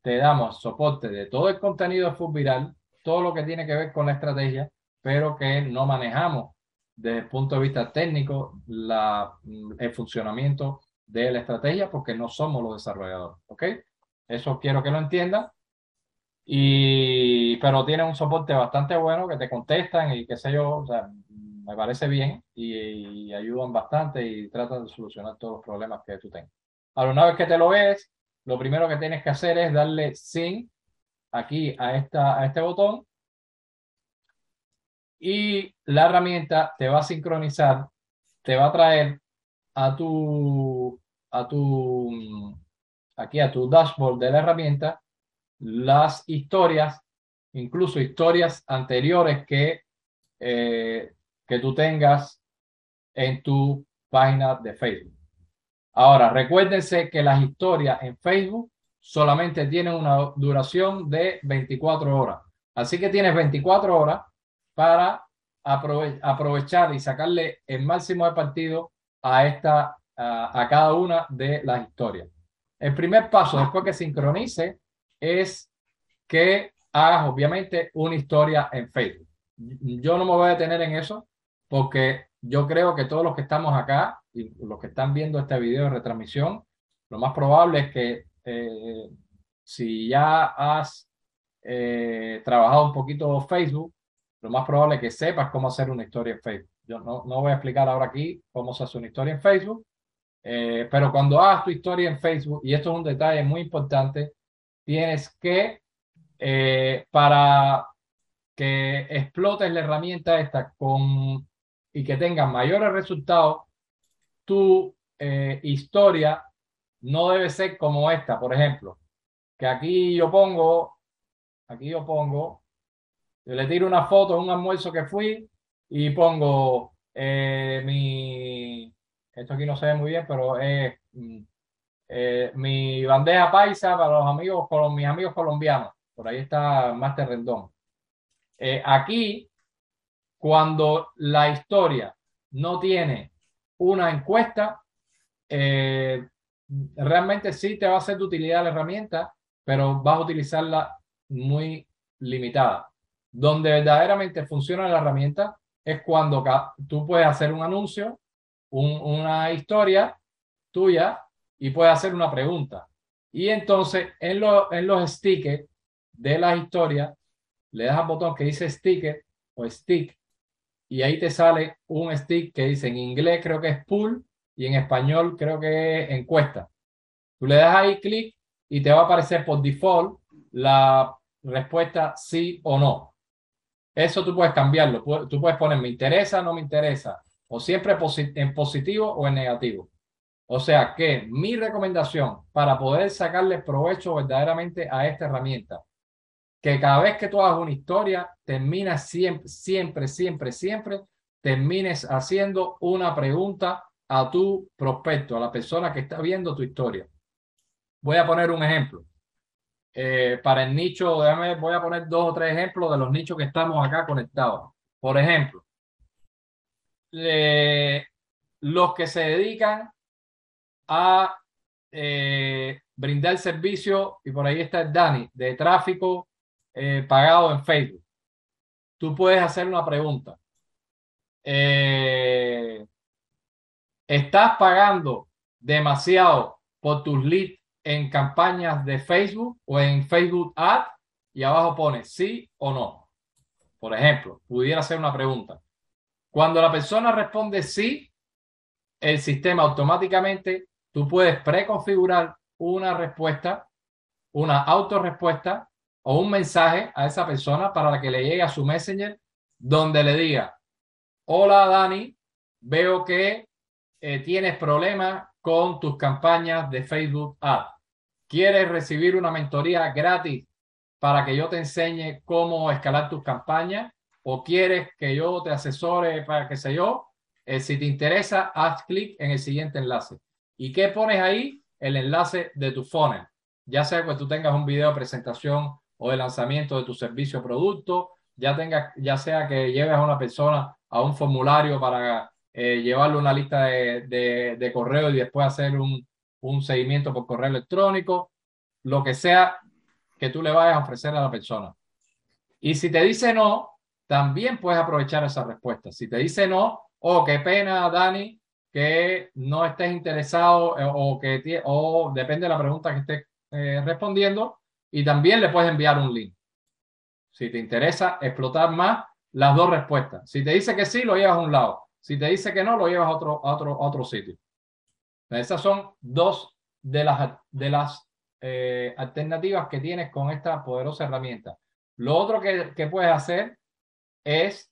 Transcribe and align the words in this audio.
te 0.00 0.16
damos 0.16 0.60
soporte 0.60 1.10
de 1.10 1.26
todo 1.26 1.50
el 1.50 1.60
contenido 1.60 2.08
de 2.08 2.16
Food 2.16 2.32
Viral, 2.32 2.74
todo 3.04 3.20
lo 3.20 3.34
que 3.34 3.42
tiene 3.42 3.66
que 3.66 3.74
ver 3.74 3.92
con 3.92 4.06
la 4.06 4.12
estrategia, 4.12 4.70
pero 5.02 5.36
que 5.36 5.60
no 5.60 5.84
manejamos 5.84 6.54
desde 6.96 7.18
el 7.18 7.28
punto 7.28 7.56
de 7.56 7.60
vista 7.60 7.92
técnico 7.92 8.62
la, 8.68 9.34
el 9.78 9.92
funcionamiento 9.92 10.80
de 11.04 11.30
la 11.30 11.40
estrategia 11.40 11.90
porque 11.90 12.14
no 12.14 12.28
somos 12.28 12.62
los 12.62 12.74
desarrolladores. 12.76 13.36
¿Ok? 13.48 13.64
Eso 14.28 14.58
quiero 14.60 14.82
que 14.82 14.90
lo 14.90 14.98
entiendan. 14.98 15.48
Y, 16.46 17.58
pero 17.58 17.84
tiene 17.84 18.02
un 18.02 18.16
soporte 18.16 18.54
bastante 18.54 18.96
bueno 18.96 19.28
que 19.28 19.36
te 19.36 19.50
contestan 19.50 20.12
y 20.14 20.26
qué 20.26 20.38
sé 20.38 20.52
yo, 20.52 20.78
o 20.78 20.86
sea, 20.86 21.08
me 21.72 21.76
parece 21.76 22.06
bien 22.06 22.44
y, 22.54 23.32
ayudan 23.32 23.72
bastante 23.72 24.22
y 24.22 24.50
tratan 24.50 24.84
de 24.84 24.90
solucionar 24.90 25.38
todos 25.38 25.54
los 25.54 25.64
problemas 25.64 26.02
que 26.06 26.18
tú 26.18 26.28
tengas. 26.28 26.52
Ahora, 26.94 27.12
una 27.12 27.24
vez 27.24 27.36
que 27.36 27.46
te 27.46 27.56
lo 27.56 27.70
ves, 27.70 28.12
lo 28.44 28.58
primero 28.58 28.86
que 28.88 28.98
tienes 28.98 29.22
que 29.22 29.30
hacer 29.30 29.56
es 29.56 29.72
darle 29.72 30.14
sync 30.14 30.70
aquí 31.30 31.74
a, 31.78 31.96
esta, 31.96 32.38
a 32.38 32.44
este 32.44 32.60
botón 32.60 33.06
y 35.18 35.74
la 35.86 36.06
herramienta 36.06 36.74
te 36.76 36.88
va 36.88 36.98
a 36.98 37.02
sincronizar, 37.02 37.88
te 38.42 38.54
va 38.54 38.66
a 38.66 38.72
traer 38.72 39.20
a 39.74 39.96
tu, 39.96 41.00
a 41.30 41.48
tu 41.48 42.54
aquí 43.16 43.40
a 43.40 43.50
tu 43.50 43.70
dashboard 43.70 44.18
de 44.18 44.30
la 44.30 44.40
herramienta 44.40 45.00
las 45.60 46.24
historias, 46.26 47.00
incluso 47.54 47.98
historias 47.98 48.62
anteriores 48.66 49.46
que, 49.46 49.82
eh, 50.38 51.12
que 51.46 51.58
tú 51.58 51.74
tengas 51.74 52.40
en 53.14 53.42
tu 53.42 53.84
página 54.08 54.54
de 54.56 54.74
Facebook. 54.74 55.14
Ahora, 55.94 56.30
recuérdense 56.30 57.10
que 57.10 57.22
las 57.22 57.42
historias 57.42 58.02
en 58.02 58.16
Facebook 58.16 58.70
solamente 58.98 59.66
tienen 59.66 59.94
una 59.94 60.32
duración 60.36 61.10
de 61.10 61.40
24 61.42 62.16
horas. 62.16 62.40
Así 62.74 62.98
que 62.98 63.10
tienes 63.10 63.34
24 63.34 63.98
horas 63.98 64.22
para 64.74 65.22
aprovechar 65.64 66.94
y 66.94 67.00
sacarle 67.00 67.58
el 67.66 67.84
máximo 67.84 68.24
de 68.24 68.32
partido 68.32 68.92
a, 69.22 69.46
esta, 69.46 69.96
a 70.16 70.66
cada 70.68 70.94
una 70.94 71.26
de 71.28 71.62
las 71.64 71.86
historias. 71.86 72.28
El 72.78 72.94
primer 72.94 73.30
paso 73.30 73.58
después 73.58 73.84
que 73.84 73.92
sincronice 73.92 74.78
es 75.20 75.70
que 76.26 76.72
hagas 76.92 77.28
obviamente 77.28 77.90
una 77.94 78.14
historia 78.14 78.68
en 78.72 78.90
Facebook. 78.90 79.28
Yo 79.56 80.18
no 80.18 80.24
me 80.24 80.32
voy 80.32 80.48
a 80.48 80.54
detener 80.54 80.80
en 80.82 80.96
eso 80.96 81.28
porque 81.72 82.26
yo 82.42 82.66
creo 82.66 82.94
que 82.94 83.06
todos 83.06 83.24
los 83.24 83.34
que 83.34 83.40
estamos 83.40 83.72
acá 83.72 84.20
y 84.34 84.52
los 84.62 84.78
que 84.78 84.88
están 84.88 85.14
viendo 85.14 85.38
este 85.38 85.58
video 85.58 85.84
de 85.84 85.90
retransmisión 85.90 86.62
lo 87.08 87.18
más 87.18 87.32
probable 87.32 87.78
es 87.78 87.90
que 87.90 88.24
eh, 88.44 89.08
si 89.64 90.06
ya 90.06 90.48
has 90.48 91.08
eh, 91.62 92.42
trabajado 92.44 92.88
un 92.88 92.92
poquito 92.92 93.40
Facebook, 93.40 93.90
lo 94.42 94.50
más 94.50 94.66
probable 94.66 94.96
es 94.96 95.00
que 95.00 95.10
sepas 95.10 95.50
cómo 95.50 95.68
hacer 95.68 95.90
una 95.90 96.04
historia 96.04 96.34
en 96.34 96.42
Facebook. 96.42 96.68
Yo 96.82 96.98
no, 96.98 97.24
no 97.24 97.40
voy 97.40 97.52
a 97.52 97.54
explicar 97.54 97.88
ahora 97.88 98.04
aquí 98.04 98.42
cómo 98.52 98.74
se 98.74 98.84
hace 98.84 98.98
una 98.98 99.06
historia 99.06 99.32
en 99.32 99.40
Facebook, 99.40 99.86
eh, 100.42 100.86
pero 100.90 101.10
cuando 101.10 101.40
hagas 101.40 101.64
tu 101.64 101.70
historia 101.70 102.10
en 102.10 102.18
Facebook, 102.18 102.60
y 102.64 102.74
esto 102.74 102.90
es 102.90 102.96
un 102.98 103.04
detalle 103.04 103.44
muy 103.44 103.62
importante, 103.62 104.34
tienes 104.84 105.34
que, 105.40 105.80
para 107.10 107.86
que 108.54 109.06
explotes 109.08 109.72
la 109.72 109.80
herramienta 109.80 110.38
esta 110.38 110.74
con, 110.76 111.48
y 111.92 112.04
que 112.04 112.16
tengas 112.16 112.50
mayores 112.50 112.92
resultados, 112.92 113.62
tu 114.44 114.94
historia 115.62 116.44
no 117.02 117.28
debe 117.28 117.48
ser 117.48 117.78
como 117.78 118.10
esta, 118.10 118.40
por 118.40 118.52
ejemplo, 118.52 118.98
que 119.56 119.66
aquí 119.66 120.16
yo 120.16 120.30
pongo, 120.30 120.96
aquí 121.68 121.90
yo 121.90 122.04
pongo, 122.04 122.62
yo 123.44 123.54
le 123.54 123.66
tiro 123.66 123.86
una 123.86 124.06
foto 124.06 124.34
de 124.34 124.40
un 124.40 124.50
almuerzo 124.50 124.90
que 124.90 125.04
fui 125.04 125.48
y 125.88 126.10
pongo 126.10 126.92
eh, 127.14 127.82
mi, 127.84 128.92
esto 129.34 129.54
aquí 129.54 129.66
no 129.66 129.76
se 129.76 129.86
ve 129.86 129.94
muy 129.94 130.10
bien, 130.10 130.24
pero 130.26 130.58
es 130.58 130.94
mm, 131.12 131.38
eh, 132.08 132.52
mi 132.54 133.04
bandeja 133.04 133.50
paisa 133.50 133.96
para 133.96 134.18
los 134.18 134.26
amigos, 134.26 134.68
con 134.68 134.94
mis 134.94 135.06
amigos 135.06 135.34
colombianos. 135.34 135.92
Por 136.14 136.28
ahí 136.28 136.38
está 136.38 136.92
Master 136.94 137.28
Rendón. 137.28 137.70
Eh, 138.58 138.82
aquí, 138.84 139.50
cuando 140.42 141.12
la 141.18 141.50
historia 141.50 142.12
no 142.50 142.80
tiene 142.80 143.30
una 143.78 144.10
encuesta, 144.10 144.82
eh, 145.48 146.28
realmente 146.96 147.52
sí 147.52 147.78
te 147.78 147.86
va 147.86 147.98
a 147.98 148.00
ser 148.00 148.18
de 148.18 148.24
utilidad 148.24 148.64
la 148.64 148.70
herramienta, 148.70 149.32
pero 149.62 150.02
vas 150.02 150.16
a 150.16 150.22
utilizarla 150.22 150.98
muy 151.28 151.86
limitada. 152.18 152.90
Donde 153.30 153.70
verdaderamente 153.70 154.44
funciona 154.44 154.88
la 154.88 154.98
herramienta 154.98 155.56
es 155.84 156.02
cuando 156.02 156.42
tú 156.88 157.06
puedes 157.06 157.28
hacer 157.28 157.52
un 157.52 157.62
anuncio, 157.62 158.18
una 158.70 159.52
historia 159.52 160.18
tuya 160.72 161.20
y 161.56 161.70
puedes 161.70 161.92
hacer 161.92 162.16
una 162.16 162.32
pregunta. 162.32 162.88
Y 163.30 163.48
entonces 163.48 164.08
en, 164.18 164.42
en 164.72 164.86
los 164.88 165.08
stickers 165.08 165.68
de 166.12 166.36
la 166.36 166.56
historia 166.56 167.14
le 167.70 167.84
das 167.84 167.96
al 167.96 168.08
botón 168.08 168.34
que 168.34 168.42
dice 168.42 168.68
sticker 168.68 169.24
o 169.54 169.70
stick 169.70 170.18
y 170.92 171.00
ahí 171.00 171.18
te 171.18 171.30
sale 171.30 171.78
un 171.86 172.14
stick 172.14 172.54
que 172.54 172.66
dice 172.66 172.88
en 172.88 172.98
inglés 172.98 173.40
creo 173.42 173.62
que 173.62 173.68
es 173.68 173.86
pull 173.86 174.22
y 174.54 174.66
en 174.66 174.74
español 174.74 175.38
creo 175.38 175.58
que 175.58 176.02
es 176.02 176.10
encuesta. 176.10 176.68
Tú 177.38 177.46
le 177.46 177.54
das 177.54 177.74
ahí 177.74 177.98
clic 177.98 178.36
y 178.68 178.82
te 178.82 178.92
va 178.92 179.00
a 179.00 179.04
aparecer 179.04 179.42
por 179.42 179.62
default 179.62 180.20
la 180.50 181.16
respuesta 181.44 182.12
sí 182.14 182.60
o 182.64 182.78
no. 182.78 183.14
Eso 183.94 184.22
tú 184.22 184.34
puedes 184.34 184.52
cambiarlo. 184.52 185.02
Tú 185.30 185.40
puedes 185.40 185.56
poner 185.56 185.78
me 185.78 185.88
interesa, 185.88 186.42
no 186.42 186.52
me 186.52 186.60
interesa, 186.60 187.22
o 187.48 187.58
siempre 187.58 187.96
en 188.34 188.52
positivo 188.52 189.10
o 189.14 189.26
en 189.26 189.36
negativo. 189.36 189.88
O 190.44 190.60
sea 190.60 190.94
que 190.94 191.26
mi 191.26 191.56
recomendación 191.56 192.42
para 192.52 192.78
poder 192.78 193.08
sacarle 193.08 193.60
provecho 193.60 194.16
verdaderamente 194.16 194.90
a 194.92 195.08
esta 195.08 195.24
herramienta, 195.24 195.80
que 196.62 196.78
cada 196.78 197.02
vez 197.02 197.16
que 197.18 197.28
tú 197.28 197.42
hagas 197.42 197.58
una 197.58 197.72
historia, 197.72 198.30
terminas 198.44 199.08
siempre, 199.08 199.48
siempre, 199.48 200.06
siempre, 200.06 200.52
siempre, 200.52 201.00
termines 201.40 202.08
haciendo 202.08 202.76
una 202.80 203.14
pregunta 203.14 203.84
a 204.08 204.30
tu 204.30 204.70
prospecto, 204.76 205.36
a 205.36 205.40
la 205.40 205.50
persona 205.50 205.92
que 205.92 206.00
está 206.00 206.20
viendo 206.20 206.54
tu 206.54 206.62
historia. 206.62 207.06
Voy 208.00 208.16
a 208.16 208.26
poner 208.26 208.50
un 208.52 208.62
ejemplo. 208.62 209.04
Eh, 209.92 210.40
para 210.42 210.62
el 210.62 210.74
nicho, 210.74 211.20
déjame, 211.20 211.56
voy 211.56 211.74
a 211.74 211.82
poner 211.82 212.08
dos 212.08 212.30
o 212.30 212.34
tres 212.34 212.52
ejemplos 212.52 212.92
de 212.92 212.98
los 212.98 213.10
nichos 213.10 213.36
que 213.36 213.44
estamos 213.44 213.84
acá 213.84 214.06
conectados. 214.06 214.70
Por 215.00 215.18
ejemplo, 215.18 215.64
los 218.60 218.94
que 218.94 219.06
se 219.06 219.20
dedican 219.20 219.90
a 220.88 221.36
eh, 221.90 222.80
brindar 222.94 223.36
servicio, 223.36 224.20
y 224.24 224.30
por 224.30 224.46
ahí 224.46 224.60
está 224.60 224.82
el 224.82 224.92
Dani, 224.92 225.28
de 225.34 225.54
tráfico 225.54 226.28
eh, 226.74 227.04
pagado 227.08 227.52
en 227.52 227.64
Facebook. 227.64 228.02
Tú 228.98 229.14
puedes 229.14 229.42
hacer 229.42 229.66
una 229.66 229.84
pregunta. 229.84 230.38
Eh, 231.44 232.86
¿Estás 234.06 234.56
pagando 234.58 235.28
demasiado 235.58 236.60
por 236.80 237.02
tus 237.02 237.24
leads 237.24 237.58
en 237.84 238.10
campañas 238.10 238.84
de 238.84 238.98
Facebook 238.98 239.60
o 239.64 239.80
en 239.80 240.06
Facebook 240.06 240.52
Ad? 240.56 240.84
Y 241.34 241.42
abajo 241.42 241.74
pone 241.74 242.04
sí 242.04 242.48
o 242.58 242.72
no. 242.72 243.08
Por 243.78 243.94
ejemplo, 243.94 244.40
pudiera 244.46 244.80
hacer 244.80 244.98
una 244.98 245.12
pregunta. 245.12 245.60
Cuando 246.30 246.62
la 246.62 246.70
persona 246.70 247.10
responde 247.10 247.62
sí, 247.62 248.10
el 249.00 249.18
sistema 249.18 249.64
automáticamente, 249.64 250.68
tú 250.92 251.08
puedes 251.08 251.40
preconfigurar 251.40 252.36
una 252.58 252.94
respuesta, 252.94 253.68
una 254.32 254.62
autorrespuesta 254.62 255.68
o 256.02 256.18
un 256.18 256.30
mensaje 256.30 256.90
a 256.94 257.06
esa 257.06 257.26
persona 257.26 257.72
para 257.72 258.00
que 258.00 258.10
le 258.10 258.22
llegue 258.22 258.42
a 258.42 258.48
su 258.48 258.64
Messenger 258.64 259.18
donde 259.58 260.02
le 260.02 260.16
diga, 260.16 260.58
hola 261.26 261.66
Dani, 261.66 262.16
veo 262.60 263.04
que 263.04 263.48
eh, 264.00 264.18
tienes 264.20 264.56
problemas 264.56 265.28
con 265.40 265.78
tus 265.78 265.96
campañas 265.96 266.70
de 266.70 266.82
Facebook 266.82 267.36
Ad. 267.40 267.66
¿Quieres 268.28 268.68
recibir 268.68 269.14
una 269.14 269.30
mentoría 269.30 269.92
gratis 269.92 270.44
para 270.98 271.24
que 271.24 271.36
yo 271.36 271.48
te 271.48 271.58
enseñe 271.58 272.22
cómo 272.24 272.70
escalar 272.70 273.08
tus 273.08 273.22
campañas? 273.22 273.92
¿O 274.24 274.42
quieres 274.42 274.88
que 274.96 275.14
yo 275.14 275.42
te 275.42 275.50
asesore 275.50 276.22
para 276.22 276.48
qué 276.48 276.56
sé 276.56 276.74
yo? 276.74 277.08
Eh, 277.44 277.60
si 277.60 277.76
te 277.76 277.84
interesa, 277.84 278.52
haz 278.54 278.84
clic 278.84 279.16
en 279.18 279.32
el 279.32 279.38
siguiente 279.38 279.78
enlace. 279.78 280.16
¿Y 280.56 280.72
qué 280.72 280.88
pones 280.88 281.20
ahí? 281.20 281.62
El 281.78 281.96
enlace 281.96 282.52
de 282.54 282.70
tu 282.72 282.84
funnel. 282.84 283.26
Ya 283.66 283.84
sea 283.84 284.04
que 284.04 284.14
tú 284.14 284.26
tengas 284.26 284.54
un 284.54 284.64
video 284.64 284.88
de 284.88 284.94
presentación 284.94 285.76
o 286.02 286.10
de 286.10 286.16
lanzamiento 286.16 286.76
de 286.76 286.84
tu 286.84 286.94
servicio 286.94 287.38
o 287.38 287.42
producto, 287.44 288.10
ya, 288.34 288.56
tenga, 288.56 288.92
ya 288.96 289.16
sea 289.16 289.46
que 289.46 289.72
lleves 289.72 289.94
a 289.94 290.02
una 290.02 290.18
persona 290.18 290.76
a 290.88 291.00
un 291.00 291.14
formulario 291.14 291.78
para 291.80 292.30
eh, 292.52 292.82
llevarle 292.82 293.18
una 293.18 293.32
lista 293.32 293.66
de, 293.66 294.56
de, 294.58 294.72
correo 294.72 295.10
y 295.10 295.16
después 295.16 295.46
hacer 295.46 295.78
un, 295.78 296.04
un 296.40 296.60
seguimiento 296.60 297.14
por 297.14 297.26
correo 297.26 297.50
electrónico, 297.50 298.32
lo 298.82 299.04
que 299.04 299.14
sea 299.14 299.58
que 300.18 300.30
tú 300.30 300.42
le 300.42 300.50
vayas 300.50 300.76
a 300.76 300.80
ofrecer 300.80 301.14
a 301.14 301.20
la 301.20 301.30
persona. 301.30 301.72
Y 302.60 302.74
si 302.74 302.90
te 302.90 303.00
dice 303.02 303.32
no, 303.32 303.70
también 304.08 304.58
puedes 304.58 304.80
aprovechar 304.80 305.22
esa 305.22 305.44
respuesta. 305.44 305.92
Si 305.92 306.08
te 306.08 306.16
dice 306.16 306.48
no, 306.48 306.82
oh, 306.98 307.24
qué 307.24 307.38
pena, 307.38 307.88
Dani, 307.90 308.40
que 308.72 309.30
no 309.34 309.64
estés 309.64 309.92
interesado 309.92 310.76
eh, 310.78 310.90
o 310.92 311.20
que 311.20 311.62
o 311.64 312.10
depende 312.12 312.46
de 312.46 312.48
la 312.48 312.58
pregunta 312.58 312.92
que 312.92 313.00
estés 313.00 313.26
eh, 313.52 313.80
respondiendo, 313.84 314.61
y 314.92 315.04
también 315.04 315.40
le 315.40 315.48
puedes 315.48 315.70
enviar 315.70 315.98
un 315.98 316.12
link. 316.14 316.34
Si 317.32 317.50
te 317.50 317.58
interesa 317.58 318.18
explotar 318.20 318.70
más 318.70 319.04
las 319.32 319.56
dos 319.56 319.70
respuestas. 319.70 320.30
Si 320.30 320.44
te 320.44 320.50
dice 320.50 320.76
que 320.76 320.84
sí, 320.84 321.02
lo 321.02 321.16
llevas 321.16 321.38
a 321.38 321.40
un 321.40 321.50
lado. 321.50 321.84
Si 322.00 322.18
te 322.18 322.26
dice 322.26 322.52
que 322.52 322.62
no, 322.62 322.76
lo 322.76 322.86
llevas 322.86 323.08
a 323.08 323.16
otro, 323.16 323.40
otro, 323.42 323.78
otro 323.80 324.04
sitio. 324.04 324.36
Esas 325.30 325.60
son 325.60 325.94
dos 326.00 326.54
de 326.82 327.04
las, 327.04 327.38
de 327.50 327.70
las 327.70 328.06
eh, 328.40 328.94
alternativas 328.98 329.68
que 329.68 329.80
tienes 329.80 330.10
con 330.10 330.30
esta 330.30 330.62
poderosa 330.62 331.04
herramienta. 331.04 331.56
Lo 331.96 332.16
otro 332.16 332.40
que, 332.40 332.74
que 332.76 332.86
puedes 332.88 333.10
hacer 333.10 333.58
es 334.24 334.70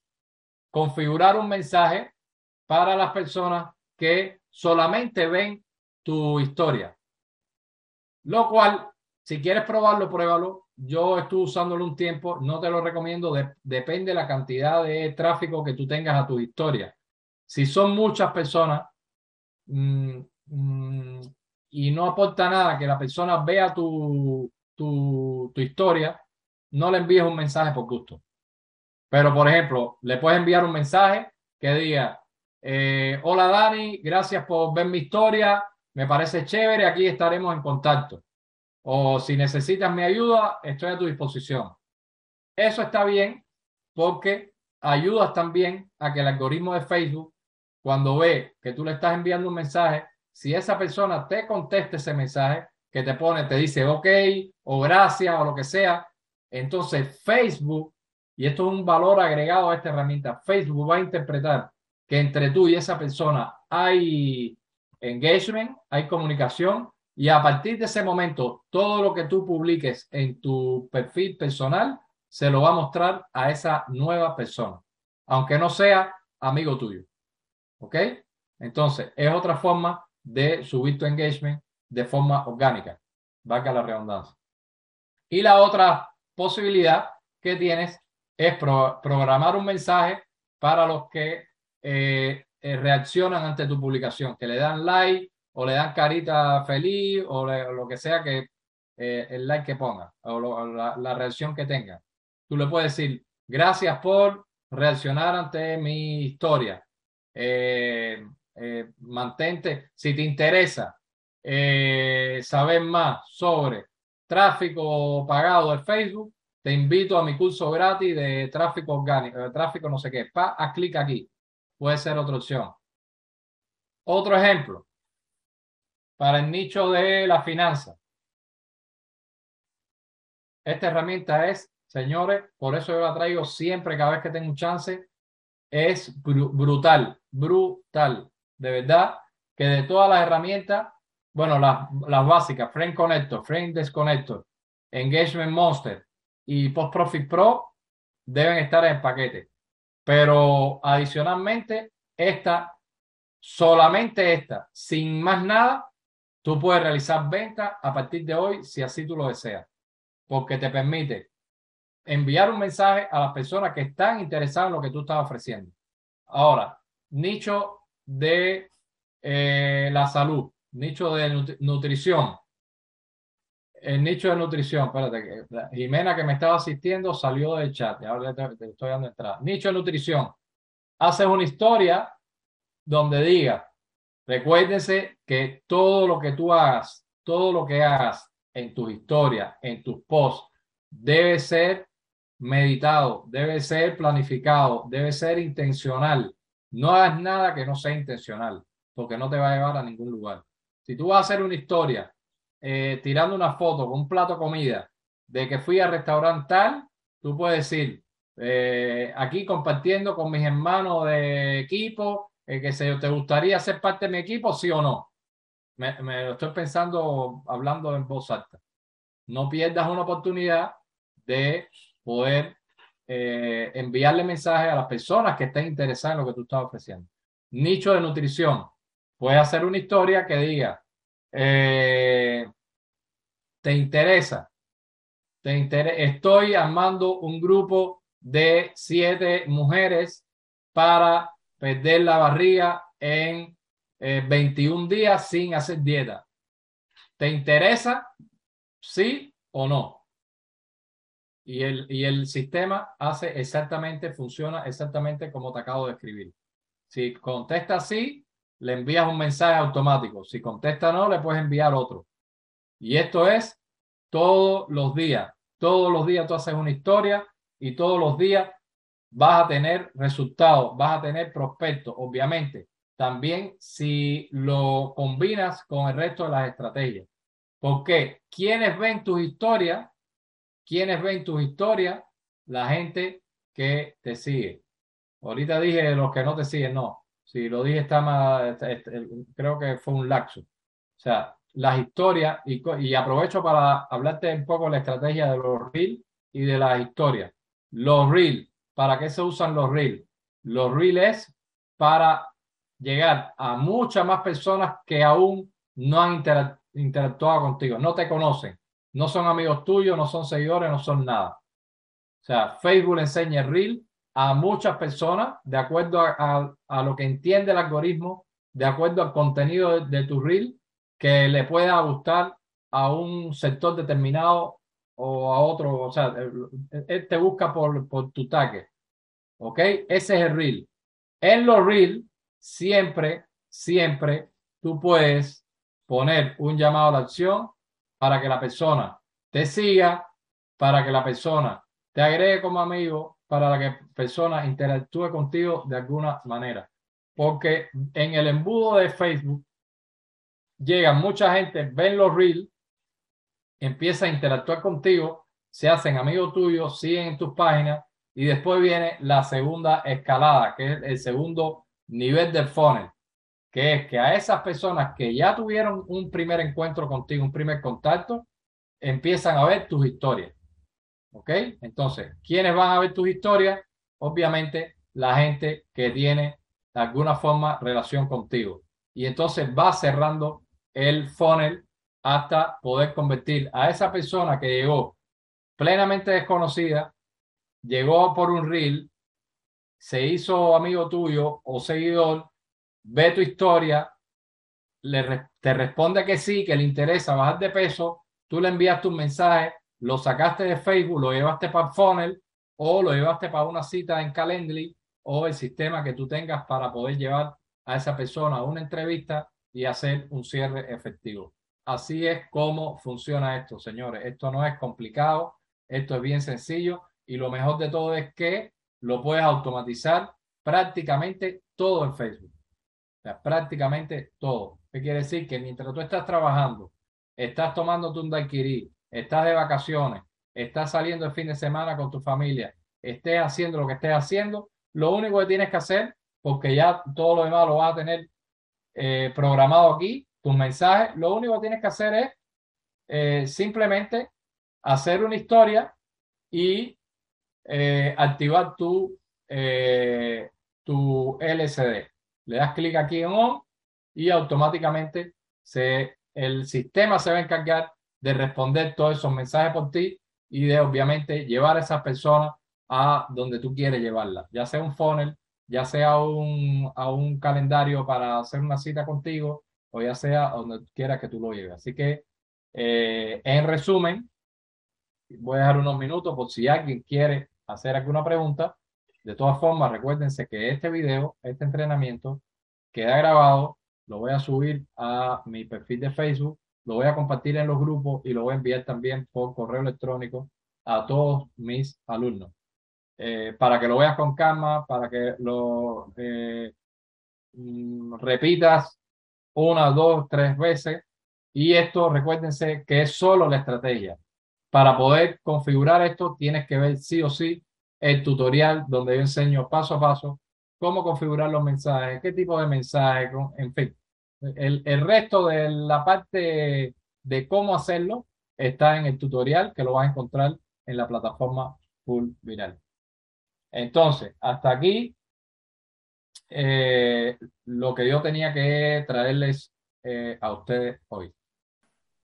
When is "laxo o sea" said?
290.09-291.37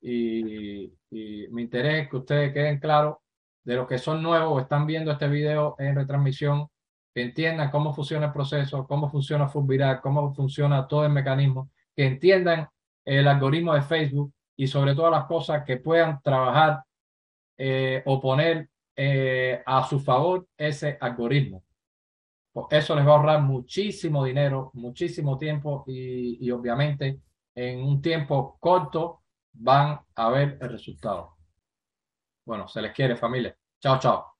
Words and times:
Y, 0.00 0.92
mi 1.10 1.62
interés 1.62 2.04
es 2.04 2.10
que 2.10 2.16
ustedes 2.16 2.52
queden 2.52 2.78
claros 2.78 3.16
de 3.64 3.76
los 3.76 3.88
que 3.88 3.98
son 3.98 4.22
nuevos 4.22 4.52
o 4.52 4.60
están 4.60 4.86
viendo 4.86 5.10
este 5.10 5.28
video 5.28 5.74
en 5.78 5.96
retransmisión, 5.96 6.68
que 7.14 7.22
entiendan 7.22 7.70
cómo 7.70 7.94
funciona 7.94 8.26
el 8.26 8.32
proceso, 8.32 8.86
cómo 8.86 9.10
funciona 9.10 9.50
Viral, 9.54 10.00
cómo 10.00 10.34
funciona 10.34 10.86
todo 10.86 11.04
el 11.06 11.12
mecanismo, 11.12 11.70
que 11.96 12.06
entiendan 12.06 12.68
el 13.04 13.26
algoritmo 13.26 13.74
de 13.74 13.82
Facebook 13.82 14.32
y 14.56 14.66
sobre 14.66 14.94
todas 14.94 15.12
las 15.12 15.24
cosas 15.24 15.64
que 15.64 15.78
puedan 15.78 16.20
trabajar 16.22 16.82
eh, 17.58 18.02
o 18.04 18.20
poner 18.20 18.68
eh, 18.94 19.62
a 19.64 19.86
su 19.88 19.98
favor 20.00 20.46
ese 20.56 20.98
algoritmo. 21.00 21.64
Pues 22.52 22.66
eso 22.70 22.94
les 22.94 23.06
va 23.06 23.12
a 23.12 23.16
ahorrar 23.16 23.42
muchísimo 23.42 24.24
dinero, 24.24 24.70
muchísimo 24.74 25.36
tiempo 25.38 25.84
y, 25.86 26.38
y 26.46 26.50
obviamente 26.50 27.20
en 27.54 27.82
un 27.82 28.00
tiempo 28.00 28.56
corto 28.60 29.22
van 29.58 30.00
a 30.14 30.30
ver 30.30 30.58
el 30.60 30.68
resultado. 30.70 31.36
Bueno, 32.44 32.68
se 32.68 32.80
les 32.80 32.92
quiere 32.92 33.16
familia. 33.16 33.56
Chao, 33.80 33.98
chao. 33.98 34.36